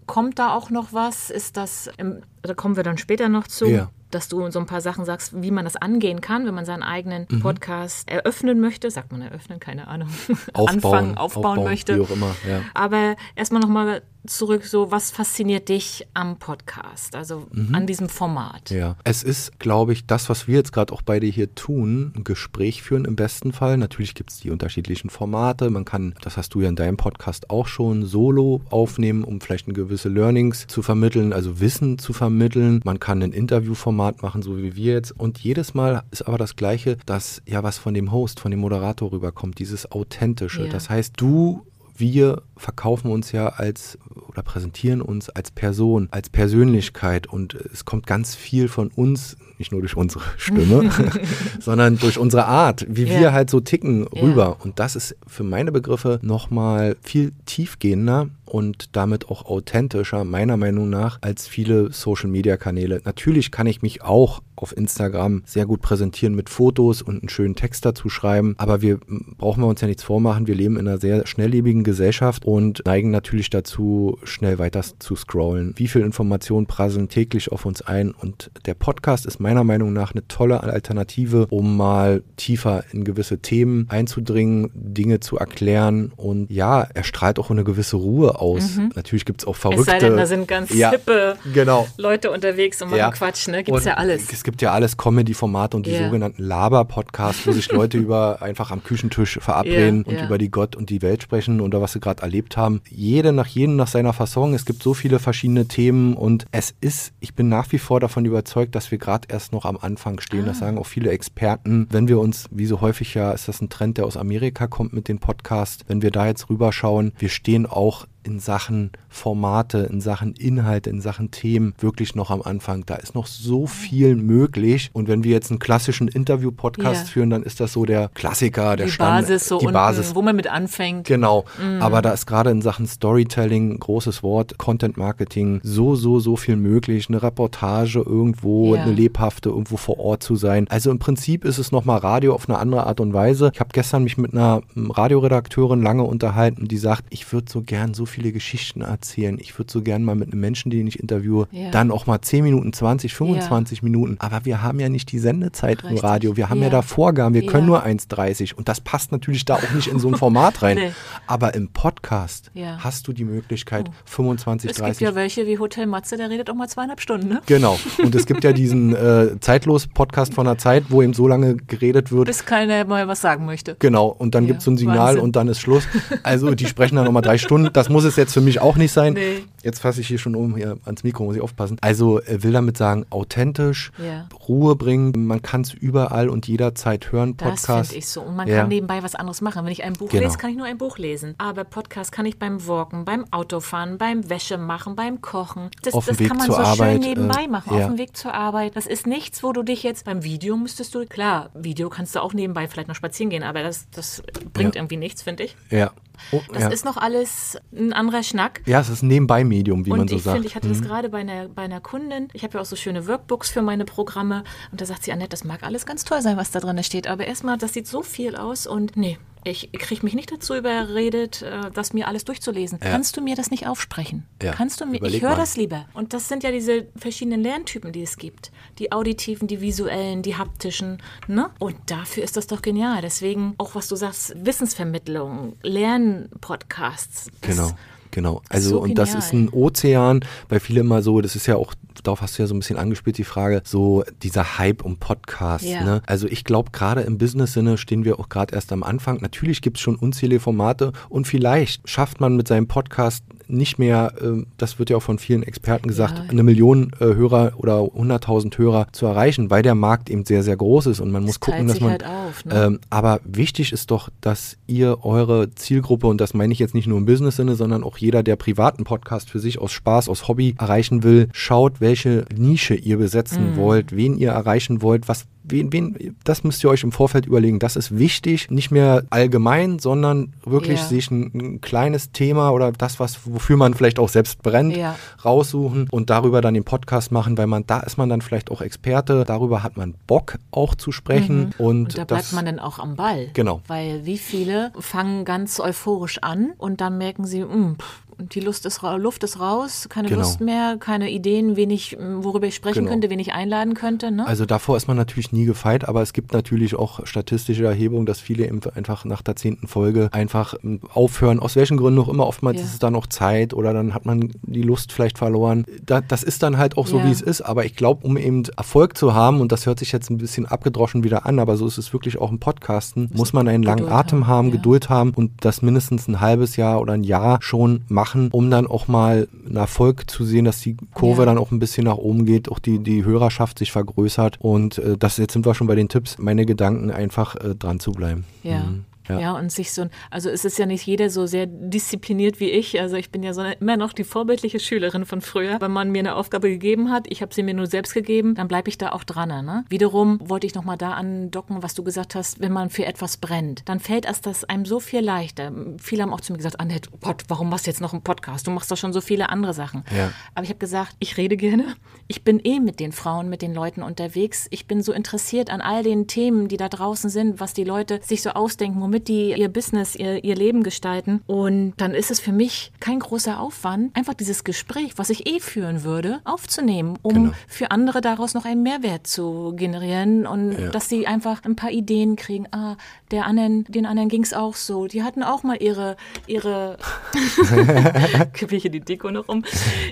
[0.07, 1.31] Kommt da auch noch was?
[1.31, 3.67] Ist das, im, da kommen wir dann später noch zu.
[3.67, 3.91] Ja.
[4.15, 6.83] Dass du so ein paar Sachen sagst, wie man das angehen kann, wenn man seinen
[6.83, 7.41] eigenen mhm.
[7.41, 8.91] Podcast eröffnen möchte.
[8.91, 10.09] Sagt man eröffnen, keine Ahnung.
[10.53, 11.97] Aufbauen, Anfangen, aufbauen, aufbauen möchte.
[11.97, 12.61] Wie auch immer, ja.
[12.75, 17.75] Aber erstmal nochmal zurück, so was fasziniert dich am Podcast, also mhm.
[17.75, 18.71] an diesem Format?
[18.71, 22.25] Ja, es ist, glaube ich, das, was wir jetzt gerade auch beide hier tun, ein
[22.25, 23.77] Gespräch führen im besten Fall.
[23.77, 25.71] Natürlich gibt es die unterschiedlichen Formate.
[25.71, 29.67] Man kann, das hast du ja in deinem Podcast auch schon, solo aufnehmen, um vielleicht
[29.67, 32.81] eine gewisse Learnings zu vermitteln, also Wissen zu vermitteln.
[32.85, 35.13] Man kann ein Interviewformat machen, so wie wir jetzt.
[35.13, 38.61] Und jedes Mal ist aber das Gleiche, dass ja was von dem Host, von dem
[38.61, 40.65] Moderator rüberkommt, dieses Authentische.
[40.65, 40.71] Ja.
[40.71, 41.65] Das heißt, du
[41.97, 48.07] wir verkaufen uns ja als oder präsentieren uns als Person, als Persönlichkeit und es kommt
[48.07, 50.91] ganz viel von uns, nicht nur durch unsere Stimme,
[51.61, 53.21] sondern durch unsere Art, wie ja.
[53.21, 54.57] wir halt so ticken, rüber.
[54.59, 54.65] Ja.
[54.65, 60.91] Und das ist für meine Begriffe nochmal viel tiefgehender und damit auch authentischer, meiner Meinung
[60.91, 63.03] nach, als viele Social-Media-Kanäle.
[63.05, 67.55] Natürlich kann ich mich auch auf Instagram sehr gut präsentieren mit Fotos und einen schönen
[67.55, 68.99] Text dazu schreiben, aber wir
[69.39, 70.47] brauchen wir uns ja nichts vormachen.
[70.47, 75.75] Wir leben in einer sehr schnelllebigen Gesellschaft und neigen natürlich dazu, schnell weiter zu scrollen.
[75.77, 80.13] Wie viel Informationen prasseln täglich auf uns ein und der Podcast ist meiner Meinung nach
[80.13, 86.83] eine tolle Alternative, um mal tiefer in gewisse Themen einzudringen, Dinge zu erklären und ja,
[86.83, 88.77] er strahlt auch eine gewisse Ruhe aus.
[88.77, 88.93] Mhm.
[88.95, 89.83] Natürlich gibt es auch verrückte.
[89.83, 91.87] Es sei denn, da sind ganz ja, hippe genau.
[91.97, 93.11] Leute unterwegs und machen ja.
[93.11, 93.65] Quatsch, ne?
[93.65, 94.33] Gibt es ja alles.
[94.33, 96.05] Es gibt ja alles Comedy-Formate und die yeah.
[96.05, 100.77] sogenannten Laber-Podcasts, wo sich Leute über einfach am Küchentisch verabreden yeah, und über die Gott
[100.77, 102.83] und die Welt sprechen oder was sie gerade erlebt haben.
[102.91, 104.53] Jede nach jedem nach seiner Fasson.
[104.55, 108.25] Es gibt so viele verschiedene Themen und es ist, ich bin nach wie vor davon
[108.25, 110.45] überzeugt, dass wir gerade erst noch am Anfang stehen.
[110.45, 110.49] Ah.
[110.49, 111.87] Das sagen auch viele Experten.
[111.91, 114.93] Wenn wir uns, wie so häufig ja, ist das ein Trend, der aus Amerika kommt
[114.93, 120.01] mit den Podcasts, wenn wir da jetzt rüberschauen, wir stehen auch in Sachen Formate, in
[120.01, 122.85] Sachen Inhalte, in Sachen Themen wirklich noch am Anfang.
[122.87, 124.91] Da ist noch so viel möglich.
[124.93, 127.11] Und wenn wir jetzt einen klassischen Interview-Podcast yeah.
[127.11, 130.15] führen, dann ist das so der Klassiker, der die Stand, Basis, so die unten, Basis,
[130.15, 131.07] wo man mit anfängt.
[131.07, 131.45] Genau.
[131.61, 131.83] Mm.
[131.83, 136.57] Aber da ist gerade in Sachen Storytelling, großes Wort, Content Marketing, so, so, so viel
[136.57, 137.09] möglich.
[137.09, 138.85] Eine Reportage irgendwo, yeah.
[138.85, 140.67] eine lebhafte, irgendwo vor Ort zu sein.
[140.69, 143.51] Also im Prinzip ist es nochmal Radio auf eine andere Art und Weise.
[143.53, 147.95] Ich habe gestern mich mit einer Radioredakteurin lange unterhalten, die sagt, ich würde so gern
[147.95, 149.39] so viele Geschichten erzählen.
[149.41, 151.71] Ich würde so gern mal mit einem Menschen, den ich interviewe, ja.
[151.71, 153.85] dann auch mal 10 Minuten, 20, 25 ja.
[153.85, 154.17] Minuten.
[154.21, 155.91] Aber wir haben ja nicht die Sendezeit Richtig.
[155.91, 156.37] im Radio.
[156.37, 157.35] Wir haben ja, ja da Vorgaben.
[157.35, 158.55] Wir können nur 1,30.
[158.55, 160.77] Und das passt natürlich da auch nicht in so ein Format rein.
[160.79, 160.93] nee.
[161.27, 163.93] Aber im Podcast hast du die Möglichkeit, oh.
[164.05, 164.93] 25, es 30.
[164.93, 167.41] Es gibt ja welche wie Hotel Matze, der redet auch mal zweieinhalb Stunden, ne?
[167.47, 167.79] Genau.
[167.99, 172.13] Und es gibt ja diesen äh, Zeitlos-Podcast von der Zeit, wo eben so lange geredet
[172.13, 172.27] wird.
[172.27, 173.77] Bis keiner mal was sagen möchte.
[173.79, 174.09] Genau.
[174.09, 175.23] Und dann gibt es so ein Signal Wahnsinn.
[175.23, 175.85] und dann ist Schluss.
[176.23, 177.71] Also die sprechen dann nochmal drei Stunden.
[177.73, 179.15] Das muss es jetzt für mich auch nicht sein.
[179.15, 179.45] Nee.
[179.63, 181.79] Jetzt fasse ich hier schon um, hier ans Mikro muss ich aufpassen.
[181.81, 184.29] Also äh, will damit sagen, authentisch, ja.
[184.49, 185.27] Ruhe bringen.
[185.27, 187.37] Man kann es überall und jederzeit hören.
[187.37, 187.69] Podcast.
[187.69, 188.23] Das finde ich so.
[188.23, 188.61] Und man ja.
[188.61, 189.65] kann nebenbei was anderes machen.
[189.65, 190.25] Wenn ich ein Buch genau.
[190.25, 191.35] lese, kann ich nur ein Buch lesen.
[191.39, 195.71] Aber Podcast kann ich beim Walken, beim Autofahren, beim Wäsche machen, beim Kochen.
[195.83, 197.85] Das, das kann man so Arbeit, schön nebenbei äh, machen, ja.
[197.85, 198.77] auf dem Weg zur Arbeit.
[198.77, 202.21] Das ist nichts, wo du dich jetzt beim Video müsstest du, klar, Video kannst du
[202.21, 205.57] auch nebenbei vielleicht noch spazieren gehen, aber das, das bringt irgendwie nichts, finde ich.
[205.71, 205.93] Ja.
[206.31, 206.69] Oh, das ja.
[206.69, 208.63] ist noch alles ein anderer Schnack.
[208.67, 210.37] Ja, es ist ein Nebenbei-Medium, wie und man so ich sagt.
[210.37, 210.73] Find, ich hatte mhm.
[210.73, 212.29] das gerade bei einer, bei einer Kundin.
[212.33, 214.45] Ich habe ja auch so schöne Workbooks für meine Programme.
[214.71, 217.07] Und da sagt sie, Annette, das mag alles ganz toll sein, was da drin steht.
[217.07, 221.43] Aber erstmal, das sieht so viel aus und nee, ich kriege mich nicht dazu überredet,
[221.43, 222.79] äh, das mir alles durchzulesen.
[222.83, 222.91] Ja.
[222.91, 224.27] Kannst du mir das nicht aufsprechen?
[224.43, 224.53] Ja.
[224.53, 224.99] Kannst du mir?
[224.99, 225.87] Überleg ich höre das lieber.
[225.95, 228.53] Und das sind ja diese verschiedenen Lerntypen, die es gibt.
[228.79, 230.99] Die auditiven, die visuellen, die haptischen.
[231.27, 231.51] Ne?
[231.59, 233.03] Und dafür ist das doch genial.
[233.03, 237.31] Deswegen auch, was du sagst, Wissensvermittlung, Lernpodcasts.
[237.41, 237.71] Genau.
[238.13, 238.43] Genau.
[238.51, 241.73] Also, so und das ist ein Ozean, weil viele immer so, das ist ja auch,
[242.03, 245.67] darauf hast du ja so ein bisschen angespielt, die Frage, so dieser Hype um Podcasts.
[245.67, 245.85] Ja.
[245.85, 246.03] Ne?
[246.07, 249.21] Also ich glaube, gerade im Business-Sinne stehen wir auch gerade erst am Anfang.
[249.21, 254.13] Natürlich gibt es schon unzählige Formate und vielleicht schafft man mit seinem Podcast nicht mehr,
[254.21, 256.25] äh, das wird ja auch von vielen Experten gesagt, ja.
[256.31, 260.57] eine Million äh, Hörer oder 100.000 Hörer zu erreichen, weil der Markt eben sehr, sehr
[260.57, 261.91] groß ist und man das muss gucken, dass man.
[261.93, 262.65] Halt auf, ne?
[262.65, 266.87] ähm, aber wichtig ist doch, dass ihr eure Zielgruppe, und das meine ich jetzt nicht
[266.87, 270.55] nur im Business-Sinne, sondern auch jeder, der privaten Podcast für sich aus Spaß, aus Hobby
[270.59, 273.57] erreichen will, schaut, welche Nische ihr besetzen mhm.
[273.57, 277.59] wollt, wen ihr erreichen wollt, was wen, wen, das müsst ihr euch im Vorfeld überlegen.
[277.59, 280.87] Das ist wichtig, nicht mehr allgemein, sondern wirklich ja.
[280.87, 284.97] sich ein, ein, kleines Thema oder das, was, wofür man vielleicht auch selbst brennt, ja.
[285.25, 288.61] raussuchen und darüber dann den Podcast machen, weil man, da ist man dann vielleicht auch
[288.61, 291.39] Experte, darüber hat man Bock auch zu sprechen.
[291.39, 291.53] Mhm.
[291.59, 293.29] Und, und, da bleibt das, man dann auch am Ball.
[293.35, 293.61] Genau.
[293.67, 297.77] Weil wie viele fangen ganz euphorisch an und dann merken sie, mh,
[298.12, 300.21] Und die Lust ist, Luft ist raus, keine Genau.
[300.21, 302.91] Lust mehr, keine Ideen, wen ich, worüber ich sprechen Genau.
[302.91, 304.11] könnte, wen ich einladen könnte.
[304.11, 304.27] Ne?
[304.27, 308.21] Also davor ist man natürlich nie gefeit, aber es gibt natürlich auch statistische Erhebungen, dass
[308.21, 312.27] viele eben einfach nach der zehnten Folge einfach ähm, aufhören, aus welchen Gründen auch immer.
[312.27, 312.65] Oftmals Ja.
[312.65, 315.65] ist es dann auch Zeit oder dann hat man die Lust vielleicht verloren.
[315.85, 317.07] Da, das ist dann halt auch so, Ja.
[317.07, 317.41] wie es ist.
[317.43, 320.47] Aber ich glaube, um eben Erfolg zu haben, und das hört sich jetzt ein bisschen
[320.47, 323.79] abgedroschen wieder an, aber so ist es wirklich auch im Podcasten, muss man einen langen
[323.85, 324.53] Geduld Atem haben, haben, ja.
[324.57, 328.67] Geduld haben und das mindestens ein halbes Jahr oder ein Jahr schon machen, um dann
[328.67, 331.27] auch mal einen Erfolg zu sehen, dass die Kurve Ja.
[331.27, 334.39] dann auch ein bisschen nach oben geht, auch die, die Hörerschaft sich vergrößert.
[334.41, 337.81] Und äh, das jetzt sind wir schon bei den Tipps, meine Gedanken einfach äh, dran
[337.81, 338.25] zu bleiben.
[338.43, 338.61] Ja.
[338.65, 338.85] Mhm.
[339.09, 339.21] Ja.
[339.21, 339.33] Ja.
[339.33, 342.81] und sich so, also es ist ja nicht jeder so sehr diszipliniert wie ich.
[342.81, 345.61] Also ich bin ja so eine, immer noch die vorbildliche Schülerin von früher.
[345.61, 348.49] Wenn man mir eine Aufgabe gegeben hat, ich habe sie mir nur selbst gegeben, dann
[348.49, 349.29] bleibe ich da auch dran.
[349.45, 349.65] Ne?
[349.69, 353.69] Wiederum wollte ich nochmal da andocken, was du gesagt hast, wenn man für etwas brennt,
[353.69, 355.53] dann fällt es das einem so viel leichter.
[355.79, 358.47] Viele haben auch zu mir gesagt, Annette, Gott, warum machst du jetzt noch einen Podcast?
[358.47, 359.85] Du machst doch schon so viele andere Sachen.
[359.97, 360.13] Ja.
[360.35, 361.77] Aber ich habe gesagt, ich rede gerne.
[362.09, 364.47] Ich bin eh mit den Frauen, mit den Leuten unterwegs.
[364.51, 368.01] Ich bin so interessiert an all den Themen, die da draußen sind, was die Leute
[368.03, 371.23] sich so ausdenken, womit die ihr Business, ihr, ihr Leben gestalten.
[371.27, 375.41] Und dann ist es für mich kein großer Aufwand, einfach dieses Gespräch, was ich eh
[375.41, 377.31] führen würde, aufzunehmen, um Genau.
[377.49, 380.69] für andere daraus noch einen Mehrwert zu generieren und Ja.
[380.69, 382.47] dass sie einfach ein paar Ideen kriegen.
[382.53, 382.77] Ah,
[383.11, 384.87] der anderen, den anderen ging es auch so.
[384.87, 386.77] Die hatten auch mal ihre, ihre
[388.35, 389.43] kippe ich hier die Deko noch um,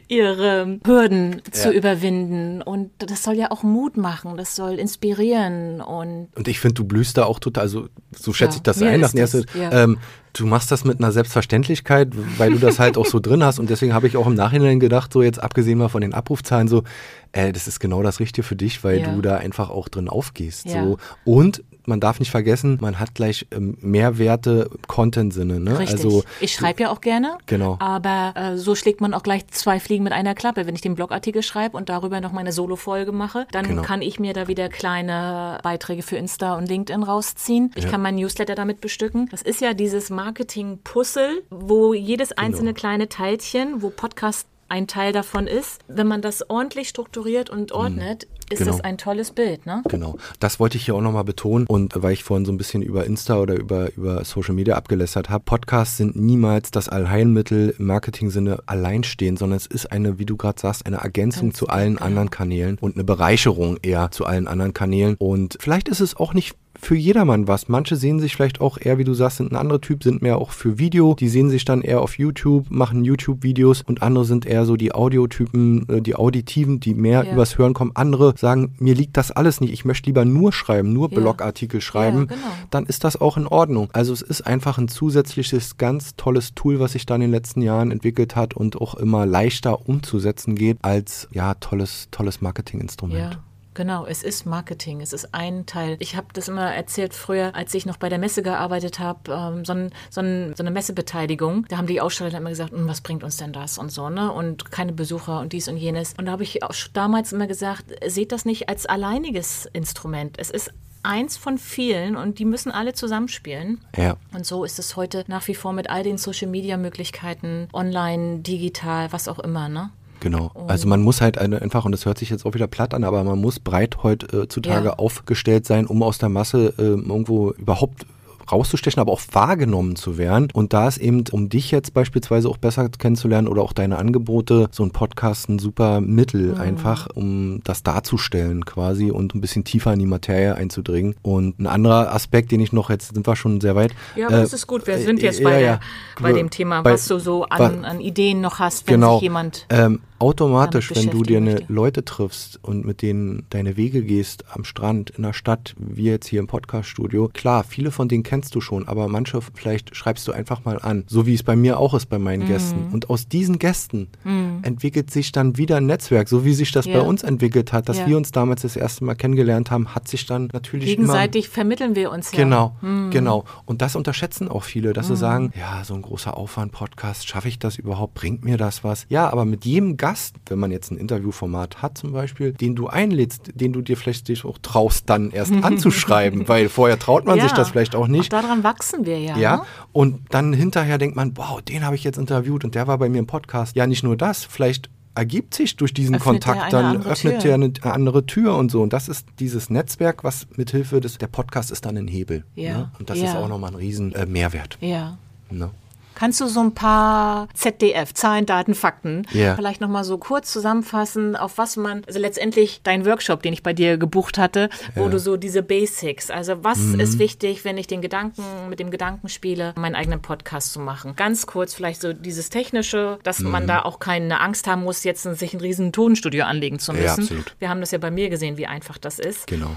[0.09, 1.75] ihre Hürden zu Ja.
[1.75, 2.61] überwinden.
[2.63, 6.85] Und das soll ja auch Mut machen, das soll inspirieren und Und ich finde, du
[6.85, 9.19] blühst da auch total, also so schätze Ja, ich das ein.
[9.19, 9.85] erste, das, ja.
[9.85, 9.99] ähm,
[10.33, 13.59] du machst das mit einer Selbstverständlichkeit, weil du das halt auch so drin hast.
[13.59, 16.69] Und deswegen habe ich auch im Nachhinein gedacht, so jetzt abgesehen mal von den Abrufzahlen,
[16.69, 16.83] so,
[17.33, 19.13] äh, das ist genau das Richtige für dich, weil Ja.
[19.15, 20.69] du da einfach auch drin aufgehst.
[20.69, 20.99] So.
[21.25, 25.61] Und man darf nicht vergessen, man hat gleich ähm, Mehrwerte im Content-Sinne.
[25.61, 25.79] Ne?
[25.79, 26.03] richtig.
[26.05, 27.77] Also, ich schreibe ja auch gerne, Genau.
[27.81, 30.67] aber äh, so schlägt man auch gleich zwei Fliegen mit einer Klappe.
[30.67, 33.83] Wenn ich den Blogartikel schreibe und darüber noch meine Solo-Folge mache, dann Genau.
[33.83, 37.73] kann ich mir da wieder kleine Beiträge für Insta und LinkedIn rausziehen.
[37.75, 37.91] Ich Ja.
[37.91, 39.29] kann meinen Newsletter damit bestücken.
[39.31, 45.49] Das ist ja dieses Marketing-Puzzle, wo jedes einzelne kleine Teilchen, wo Podcast ein Teil davon
[45.49, 48.73] ist, wenn man das ordentlich strukturiert und ordnet, ist Genau.
[48.73, 49.83] das ein tolles Bild, ne?
[49.89, 51.67] Genau, das wollte ich hier auch nochmal betonen.
[51.67, 55.31] Und weil ich vorhin so ein bisschen über Insta oder über, über Social Media abgelästert
[55.31, 60.37] habe, Podcasts sind niemals das Allheilmittel im Marketing-Sinne alleinstehend, sondern es ist eine, wie du
[60.37, 62.07] gerade sagst, eine Ergänzung Ganz zu allen genau.
[62.07, 65.15] anderen Kanälen und eine Bereicherung eher zu allen anderen Kanälen.
[65.19, 67.69] Und vielleicht ist es auch nicht für jedermann was.
[67.69, 70.39] Manche sehen sich vielleicht auch eher, wie du sagst, sind ein anderer Typ, sind mehr
[70.39, 71.15] auch für Video.
[71.15, 74.93] Die sehen sich dann eher auf YouTube, machen YouTube-Videos und andere sind eher so die
[74.95, 77.33] Audiotypen, äh, die Auditiven, die mehr Ja.
[77.33, 77.93] übers Hören kommen.
[77.95, 79.73] Andere sagen, mir liegt das alles nicht.
[79.73, 81.19] Ich möchte lieber nur schreiben, nur Ja.
[81.21, 82.27] Blogartikel schreiben.
[82.29, 82.41] genau.
[82.71, 83.89] Dann ist das auch in Ordnung.
[83.93, 87.63] Also es ist einfach ein zusätzliches, ganz tolles Tool, was sich da in den letzten
[87.63, 93.39] Jahren entwickelt hat und auch immer leichter umzusetzen geht als ja tolles, tolles Marketinginstrument.
[93.75, 95.97] Genau, es ist Marketing, es ist ein Teil.
[96.01, 99.65] Ich habe das immer erzählt früher, als ich noch bei der Messe gearbeitet habe, ähm,
[99.65, 101.67] so, ein, so, ein, so eine Messebeteiligung.
[101.69, 104.33] Da haben die Aussteller immer gesagt, "Hm, was bringt uns denn das und so, ne?
[104.33, 106.15] Und keine Besucher und dies und jenes.
[106.19, 110.37] Und da habe ich auch damals immer gesagt, seht das nicht als alleiniges Instrument.
[110.39, 113.81] Es ist eins von vielen und die müssen alle zusammenspielen.
[113.97, 114.17] Ja.
[114.35, 119.29] Und so ist es heute nach wie vor mit all den Social-Media-Möglichkeiten, online, digital, was
[119.29, 119.91] auch immer, ne?
[120.21, 120.53] Genau.
[120.69, 123.05] Also man muss halt eine, einfach, und das hört sich jetzt auch wieder platt an,
[123.05, 124.93] aber man muss breit heutzutage Ja.
[124.95, 128.05] aufgestellt sein, um aus der Masse äh, irgendwo überhaupt
[128.51, 130.49] rauszustechen, aber auch wahrgenommen zu werden.
[130.53, 134.69] Und da ist eben, um dich jetzt beispielsweise auch besser kennenzulernen oder auch deine Angebote,
[134.73, 139.93] so ein Podcast ein super Mittel einfach, um das darzustellen quasi und ein bisschen tiefer
[139.93, 141.15] in die Materie einzudringen.
[141.23, 143.93] Und ein anderer Aspekt, den ich noch, jetzt sind wir schon sehr weit.
[144.17, 144.85] Ja, aber äh, das ist gut.
[144.89, 145.81] Wir sind jetzt äh, bei, ja, der, ja.
[146.21, 149.15] bei dem Thema, Bei- was du so an, an Ideen noch hast, wenn genau.
[149.15, 149.67] sich jemand.
[149.71, 151.63] ähm, automatisch, wenn du dir eine.
[151.69, 156.27] Leute triffst und mit denen deine Wege gehst am Strand, in der Stadt, wie jetzt
[156.27, 160.33] hier im Podcaststudio, klar, viele von denen kennst du schon, aber manche vielleicht schreibst du
[160.33, 162.47] einfach mal an, so wie es bei mir auch ist bei meinen Mhm.
[162.49, 162.87] Gästen.
[162.93, 164.09] Und aus diesen Gästen
[164.63, 167.01] entwickelt sich dann wieder ein Netzwerk, so wie sich das Ja.
[167.01, 168.07] bei uns entwickelt hat, dass Ja.
[168.07, 171.95] wir uns damals das erste Mal kennengelernt haben, hat sich dann natürlich immer Gegenseitig vermitteln
[171.97, 172.39] wir uns ja.
[172.45, 173.11] Genau, Hm.
[173.11, 173.45] genau.
[173.65, 177.59] Und das unterschätzen auch viele, dass sie sagen, ja, so ein großer Aufwand-Podcast, schaffe ich
[177.59, 178.15] das überhaupt?
[178.15, 179.07] Bringt mir das was?
[179.09, 180.10] Ja, aber mit jedem Gast,
[180.47, 184.29] wenn man jetzt ein Interviewformat hat zum Beispiel, den du einlädst, den du dir vielleicht
[184.29, 187.57] dich auch traust, dann erst anzuschreiben, weil vorher traut man sich Ja.
[187.57, 188.33] das vielleicht auch nicht.
[188.35, 189.37] Auch daran wachsen wir ja.
[189.37, 189.63] Ja, Ne?
[189.93, 193.09] und dann hinterher denkt man, wow, den habe ich jetzt interviewt und der war bei
[193.09, 193.77] mir im Podcast.
[193.77, 197.73] Ja, nicht nur das, vielleicht ergibt sich durch diesen Öffnet Kontakt dann, öffnet der eine
[197.83, 198.81] andere Tür und so.
[198.81, 202.45] Und das ist dieses Netzwerk, was mithilfe des, der Podcast ist dann ein Hebel.
[202.55, 202.91] Ja, Ne?
[202.99, 203.25] Und das ja.
[203.27, 204.79] ist auch nochmal ein riesen äh, Mehrwert.
[204.81, 205.19] Ja.
[205.51, 205.71] Ne?
[206.15, 209.55] Kannst du so ein paar ZDF, Zahlen, Daten, Fakten, Ja.
[209.55, 213.73] vielleicht nochmal so kurz zusammenfassen, auf was man, also letztendlich dein Workshop, den ich bei
[213.73, 217.01] dir gebucht hatte, wo du so diese Basics, also was Mhm.
[217.01, 221.15] ist wichtig, wenn ich den Gedanken, mit dem Gedanken spiele, meinen eigenen Podcast zu machen.
[221.17, 223.51] Ganz kurz vielleicht so dieses Technische, dass Mhm.
[223.51, 227.05] man da auch keine Angst haben muss, jetzt sich ein riesen Tonstudio anlegen zu müssen.
[227.05, 227.55] Ja, absolut.
[227.59, 229.47] Wir haben das ja bei mir gesehen, wie einfach das ist.
[229.47, 229.71] Genau.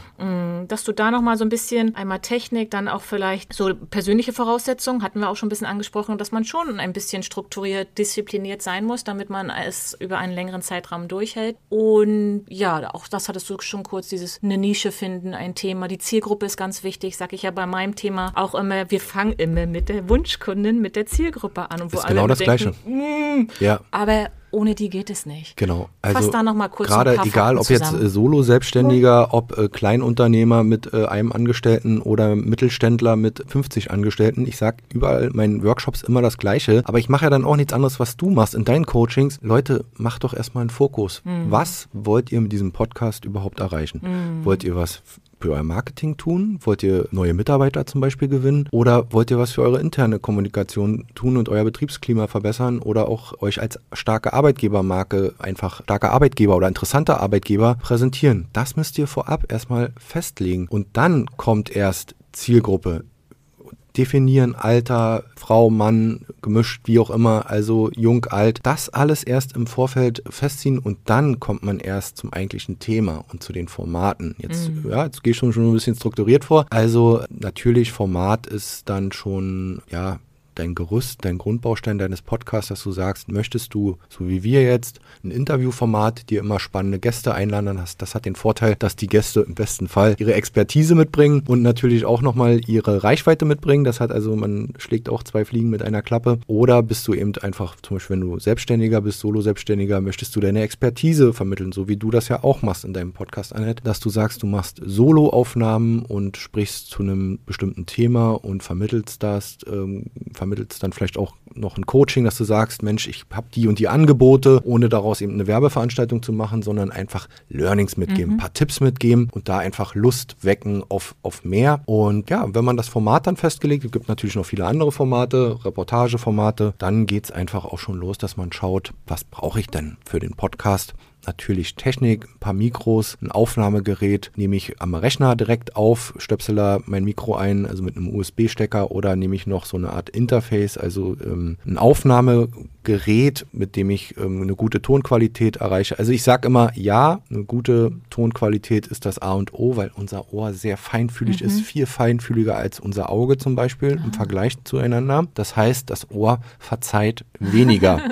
[0.67, 5.03] Dass du da nochmal so ein bisschen, einmal Technik, dann auch vielleicht so persönliche Voraussetzungen,
[5.03, 8.85] hatten wir auch schon ein bisschen angesprochen, dass man schon ein bisschen strukturiert, diszipliniert sein
[8.85, 11.55] muss, damit man es über einen längeren Zeitraum durchhält.
[11.69, 15.87] Und ja, auch das hattest du schon kurz, dieses eine Nische finden, ein Thema.
[15.87, 19.33] Die Zielgruppe ist ganz wichtig, sage ich ja bei meinem Thema auch immer, wir fangen
[19.33, 21.81] immer mit der Wunschkundin, mit der Zielgruppe an.
[21.81, 22.73] Und wo Ist alle genau das Gleiche.
[22.85, 23.79] denken, Ja.
[23.91, 25.57] aber ohne die geht es nicht.
[25.57, 25.89] Genau.
[26.03, 29.67] Fass Also da noch mal kurz gerade egal, Fakten ob jetzt äh, Solo-Selbstständiger, ob äh,
[29.67, 34.47] Kleinunternehmer mit äh, einem Angestellten oder Mittelständler mit 50 Angestellten.
[34.47, 37.55] Ich sag überall in meinen Workshops immer das Gleiche, aber ich mache ja dann auch
[37.55, 39.39] nichts anderes, was du machst in deinen Coachings.
[39.41, 41.21] Leute, macht doch erstmal einen Fokus.
[41.25, 41.45] Mhm.
[41.49, 44.01] Was wollt ihr mit diesem Podcast überhaupt erreichen?
[44.03, 44.45] Mhm.
[44.45, 45.01] Wollt ihr was
[45.51, 46.59] euer Marketing tun?
[46.61, 48.67] Wollt ihr neue Mitarbeiter zum Beispiel gewinnen?
[48.71, 53.41] Oder wollt ihr was für eure interne Kommunikation tun und euer Betriebsklima verbessern oder auch
[53.41, 58.47] euch als starke Arbeitgebermarke einfach starker Arbeitgeber oder interessanter Arbeitgeber präsentieren?
[58.53, 60.67] Das müsst ihr vorab erstmal festlegen.
[60.69, 63.03] Und dann kommt erst Zielgruppe,
[63.97, 69.67] definieren, Alter, Frau, Mann, gemischt, wie auch immer, also jung, alt, das alles erst im
[69.67, 74.35] Vorfeld festziehen und dann kommt man erst zum eigentlichen Thema und zu den Formaten.
[74.37, 76.65] Jetzt, ja, jetzt gehe ich schon, schon ein bisschen strukturiert vor.
[76.69, 80.19] Also natürlich, Format ist dann schon, ja,
[80.55, 84.99] dein Gerüst, dein Grundbaustein deines Podcasts, dass du sagst, möchtest du, so wie wir jetzt,
[85.23, 88.01] ein Interviewformat, dir immer spannende Gäste einladen hast.
[88.01, 92.05] Das hat den Vorteil, dass die Gäste im besten Fall ihre Expertise mitbringen und natürlich
[92.05, 93.83] auch nochmal ihre Reichweite mitbringen.
[93.83, 96.39] Das hat also, man schlägt auch zwei Fliegen mit einer Klappe.
[96.47, 100.61] Oder bist du eben einfach, zum Beispiel, wenn du Selbstständiger bist, Solo-Selbstständiger, möchtest du deine
[100.61, 104.09] Expertise vermitteln, so wie du das ja auch machst in deinem Podcast, Annette, dass du
[104.09, 110.05] sagst, du machst Solo-Aufnahmen und sprichst zu einem bestimmten Thema und vermittelst das, ähm,
[110.43, 113.79] vermittelst dann vielleicht auch noch ein Coaching, dass du sagst, Mensch, ich habe die und
[113.79, 118.53] die Angebote, ohne daraus eben eine Werbeveranstaltung zu machen, sondern einfach Learnings mitgeben, ein paar
[118.53, 121.81] Tipps mitgeben und da einfach Lust wecken auf, auf mehr.
[121.85, 125.63] Und ja, wenn man das Format dann festgelegt, es gibt natürlich noch viele andere Formate,
[125.63, 129.97] Reportageformate, dann geht es einfach auch schon los, dass man schaut, was brauche ich denn
[130.05, 130.93] für den Podcast?
[131.25, 136.79] Natürlich Technik, ein paar Mikros, ein Aufnahmegerät, nehme ich am Rechner direkt auf, stöpsel da
[136.85, 140.77] mein Mikro ein, also mit einem USB-Stecker oder nehme ich noch so eine Art Interface,
[140.77, 145.97] also ähm, ein Aufnahmegerät, mit dem ich ähm, eine gute Tonqualität erreiche.
[145.97, 150.33] Also ich sage immer, ja, eine gute Tonqualität ist das A und O, weil unser
[150.33, 155.27] Ohr sehr feinfühlig ist, viel feinfühliger als unser Auge zum Beispiel im Vergleich zueinander.
[155.33, 158.01] Das heißt, das Ohr verzeiht weniger.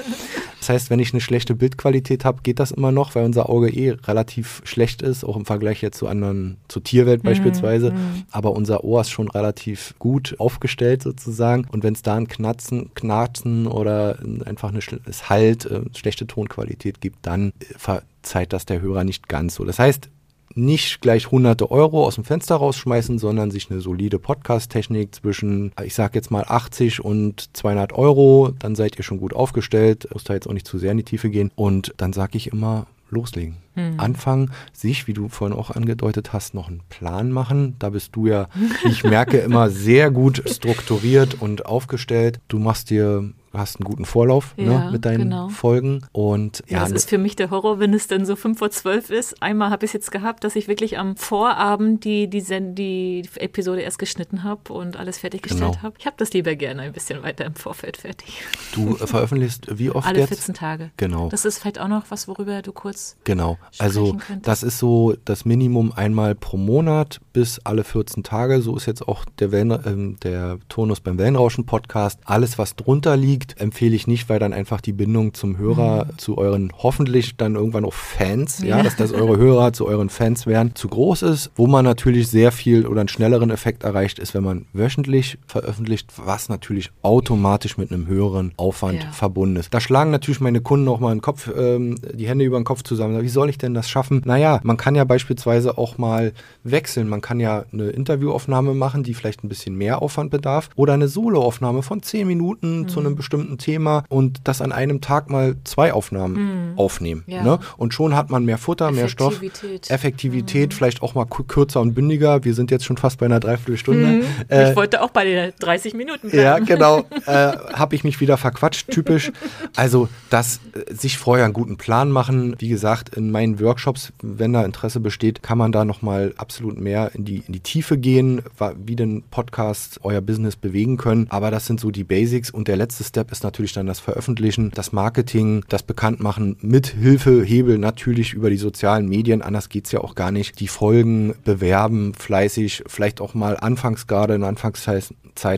[0.61, 3.69] Das heißt, wenn ich eine schlechte Bildqualität habe, geht das immer noch, weil unser Auge
[3.69, 7.93] eh relativ schlecht ist, auch im Vergleich jetzt zu anderen, zur Tierwelt beispielsweise.
[8.29, 11.65] Aber unser Ohr ist schon relativ gut aufgestellt sozusagen.
[11.71, 17.01] Und wenn es da ein Knatzen, Knarzen oder einfach eine es halt äh, schlechte Tonqualität
[17.01, 19.65] gibt, dann äh, verzeiht das der Hörer nicht ganz so.
[19.65, 20.11] Das heißt,
[20.55, 25.95] nicht gleich hunderte Euro aus dem Fenster rausschmeißen, sondern sich eine solide Podcast-Technik zwischen, ich
[25.95, 30.33] sag jetzt mal 80 und 200 Euro, dann seid ihr schon gut aufgestellt, muss da
[30.33, 33.57] jetzt auch nicht zu sehr in die Tiefe gehen und dann sage ich immer, loslegen.
[33.97, 37.75] Anfangen, sich, wie du vorhin auch angedeutet hast, noch einen Plan machen.
[37.79, 38.47] Da bist du ja,
[38.83, 42.39] ich merke, immer sehr gut strukturiert und aufgestellt.
[42.47, 45.49] Du machst dir, hast einen guten Vorlauf Ja, ne, mit deinen genau.
[45.49, 48.71] Folgen und Ja, das ist für mich der Horror, wenn es dann so fünf vor
[48.71, 49.41] zwölf ist.
[49.41, 53.23] Einmal habe ich es jetzt gehabt, dass ich wirklich am Vorabend die, die, Sen- die
[53.35, 55.81] Episode erst geschnitten habe und alles fertiggestellt Genau.
[55.81, 55.95] habe.
[55.99, 58.41] Ich habe das lieber gerne ein bisschen weiter im Vorfeld fertig.
[58.73, 60.29] du äh, veröffentlichst wie oft Alle jetzt?
[60.29, 60.91] 14 Tage.
[60.97, 61.29] Genau.
[61.29, 63.17] Das ist vielleicht auch noch was, worüber du kurz.
[63.23, 63.57] Genau.
[63.79, 64.47] Also könntest.
[64.47, 68.61] das ist so das Minimum einmal pro Monat bis alle 14 Tage.
[68.61, 72.19] So ist jetzt auch der, Wellen, ähm, der Turnus beim Wellenrauschen-Podcast.
[72.25, 76.37] Alles, was drunter liegt, empfehle ich nicht, weil dann einfach die Bindung zum Hörer, zu
[76.37, 78.69] euren hoffentlich dann irgendwann auch Fans, ja, Mhm.
[78.71, 78.83] Ja.
[78.83, 81.51] dass das eure Hörer zu euren Fans werden, zu groß ist.
[81.55, 86.11] Wo man natürlich sehr viel oder einen schnelleren Effekt erreicht, ist, wenn man wöchentlich veröffentlicht,
[86.23, 89.11] was natürlich automatisch mit einem höheren Aufwand Ja.
[89.11, 89.73] verbunden ist.
[89.73, 92.83] Da schlagen natürlich meine Kunden auch mal den Kopf, ähm, die Hände über den Kopf
[92.83, 93.21] zusammen.
[93.21, 94.21] Wie soll ich denn das schaffen?
[94.25, 96.33] Naja, man kann ja beispielsweise auch mal
[96.63, 97.07] wechseln.
[97.09, 101.07] Man kann ja eine Interviewaufnahme machen, die vielleicht ein bisschen mehr Aufwand bedarf oder eine
[101.07, 102.87] Soloaufnahme von zehn Minuten mhm.
[102.87, 106.77] zu einem bestimmten Thema und das an einem Tag mal zwei Aufnahmen mhm.
[106.77, 107.23] aufnehmen.
[107.27, 107.43] Ja.
[107.43, 107.59] Ne?
[107.77, 109.41] Und schon hat man mehr Futter, mehr Stoff,
[109.89, 110.75] Effektivität, mhm.
[110.75, 112.43] vielleicht auch mal kürzer und bündiger.
[112.43, 114.07] Wir sind jetzt schon fast bei einer Dreiviertelstunde.
[114.07, 114.23] Mhm.
[114.49, 116.43] Äh, ich wollte auch bei den 30 Minuten bleiben.
[116.43, 117.03] Ja, genau.
[117.27, 119.31] Äh, Habe ich mich wieder verquatscht, typisch.
[119.75, 122.55] Also, dass äh, sich vorher einen guten Plan machen.
[122.57, 127.11] Wie gesagt, in meinen Workshops, wenn da Interesse besteht, kann man da nochmal absolut mehr
[127.13, 128.41] in die, in die Tiefe gehen,
[128.83, 131.27] wie denn Podcasts euer Business bewegen können.
[131.29, 132.49] Aber das sind so die Basics.
[132.49, 137.43] Und der letzte Step ist natürlich dann das Veröffentlichen, das Marketing, das Bekanntmachen mit Hilfe,
[137.43, 139.41] Hebel natürlich über die sozialen Medien.
[139.41, 140.59] Anders geht es ja auch gar nicht.
[140.59, 145.13] Die Folgen bewerben, fleißig, vielleicht auch mal anfangs gerade in Anfangszeit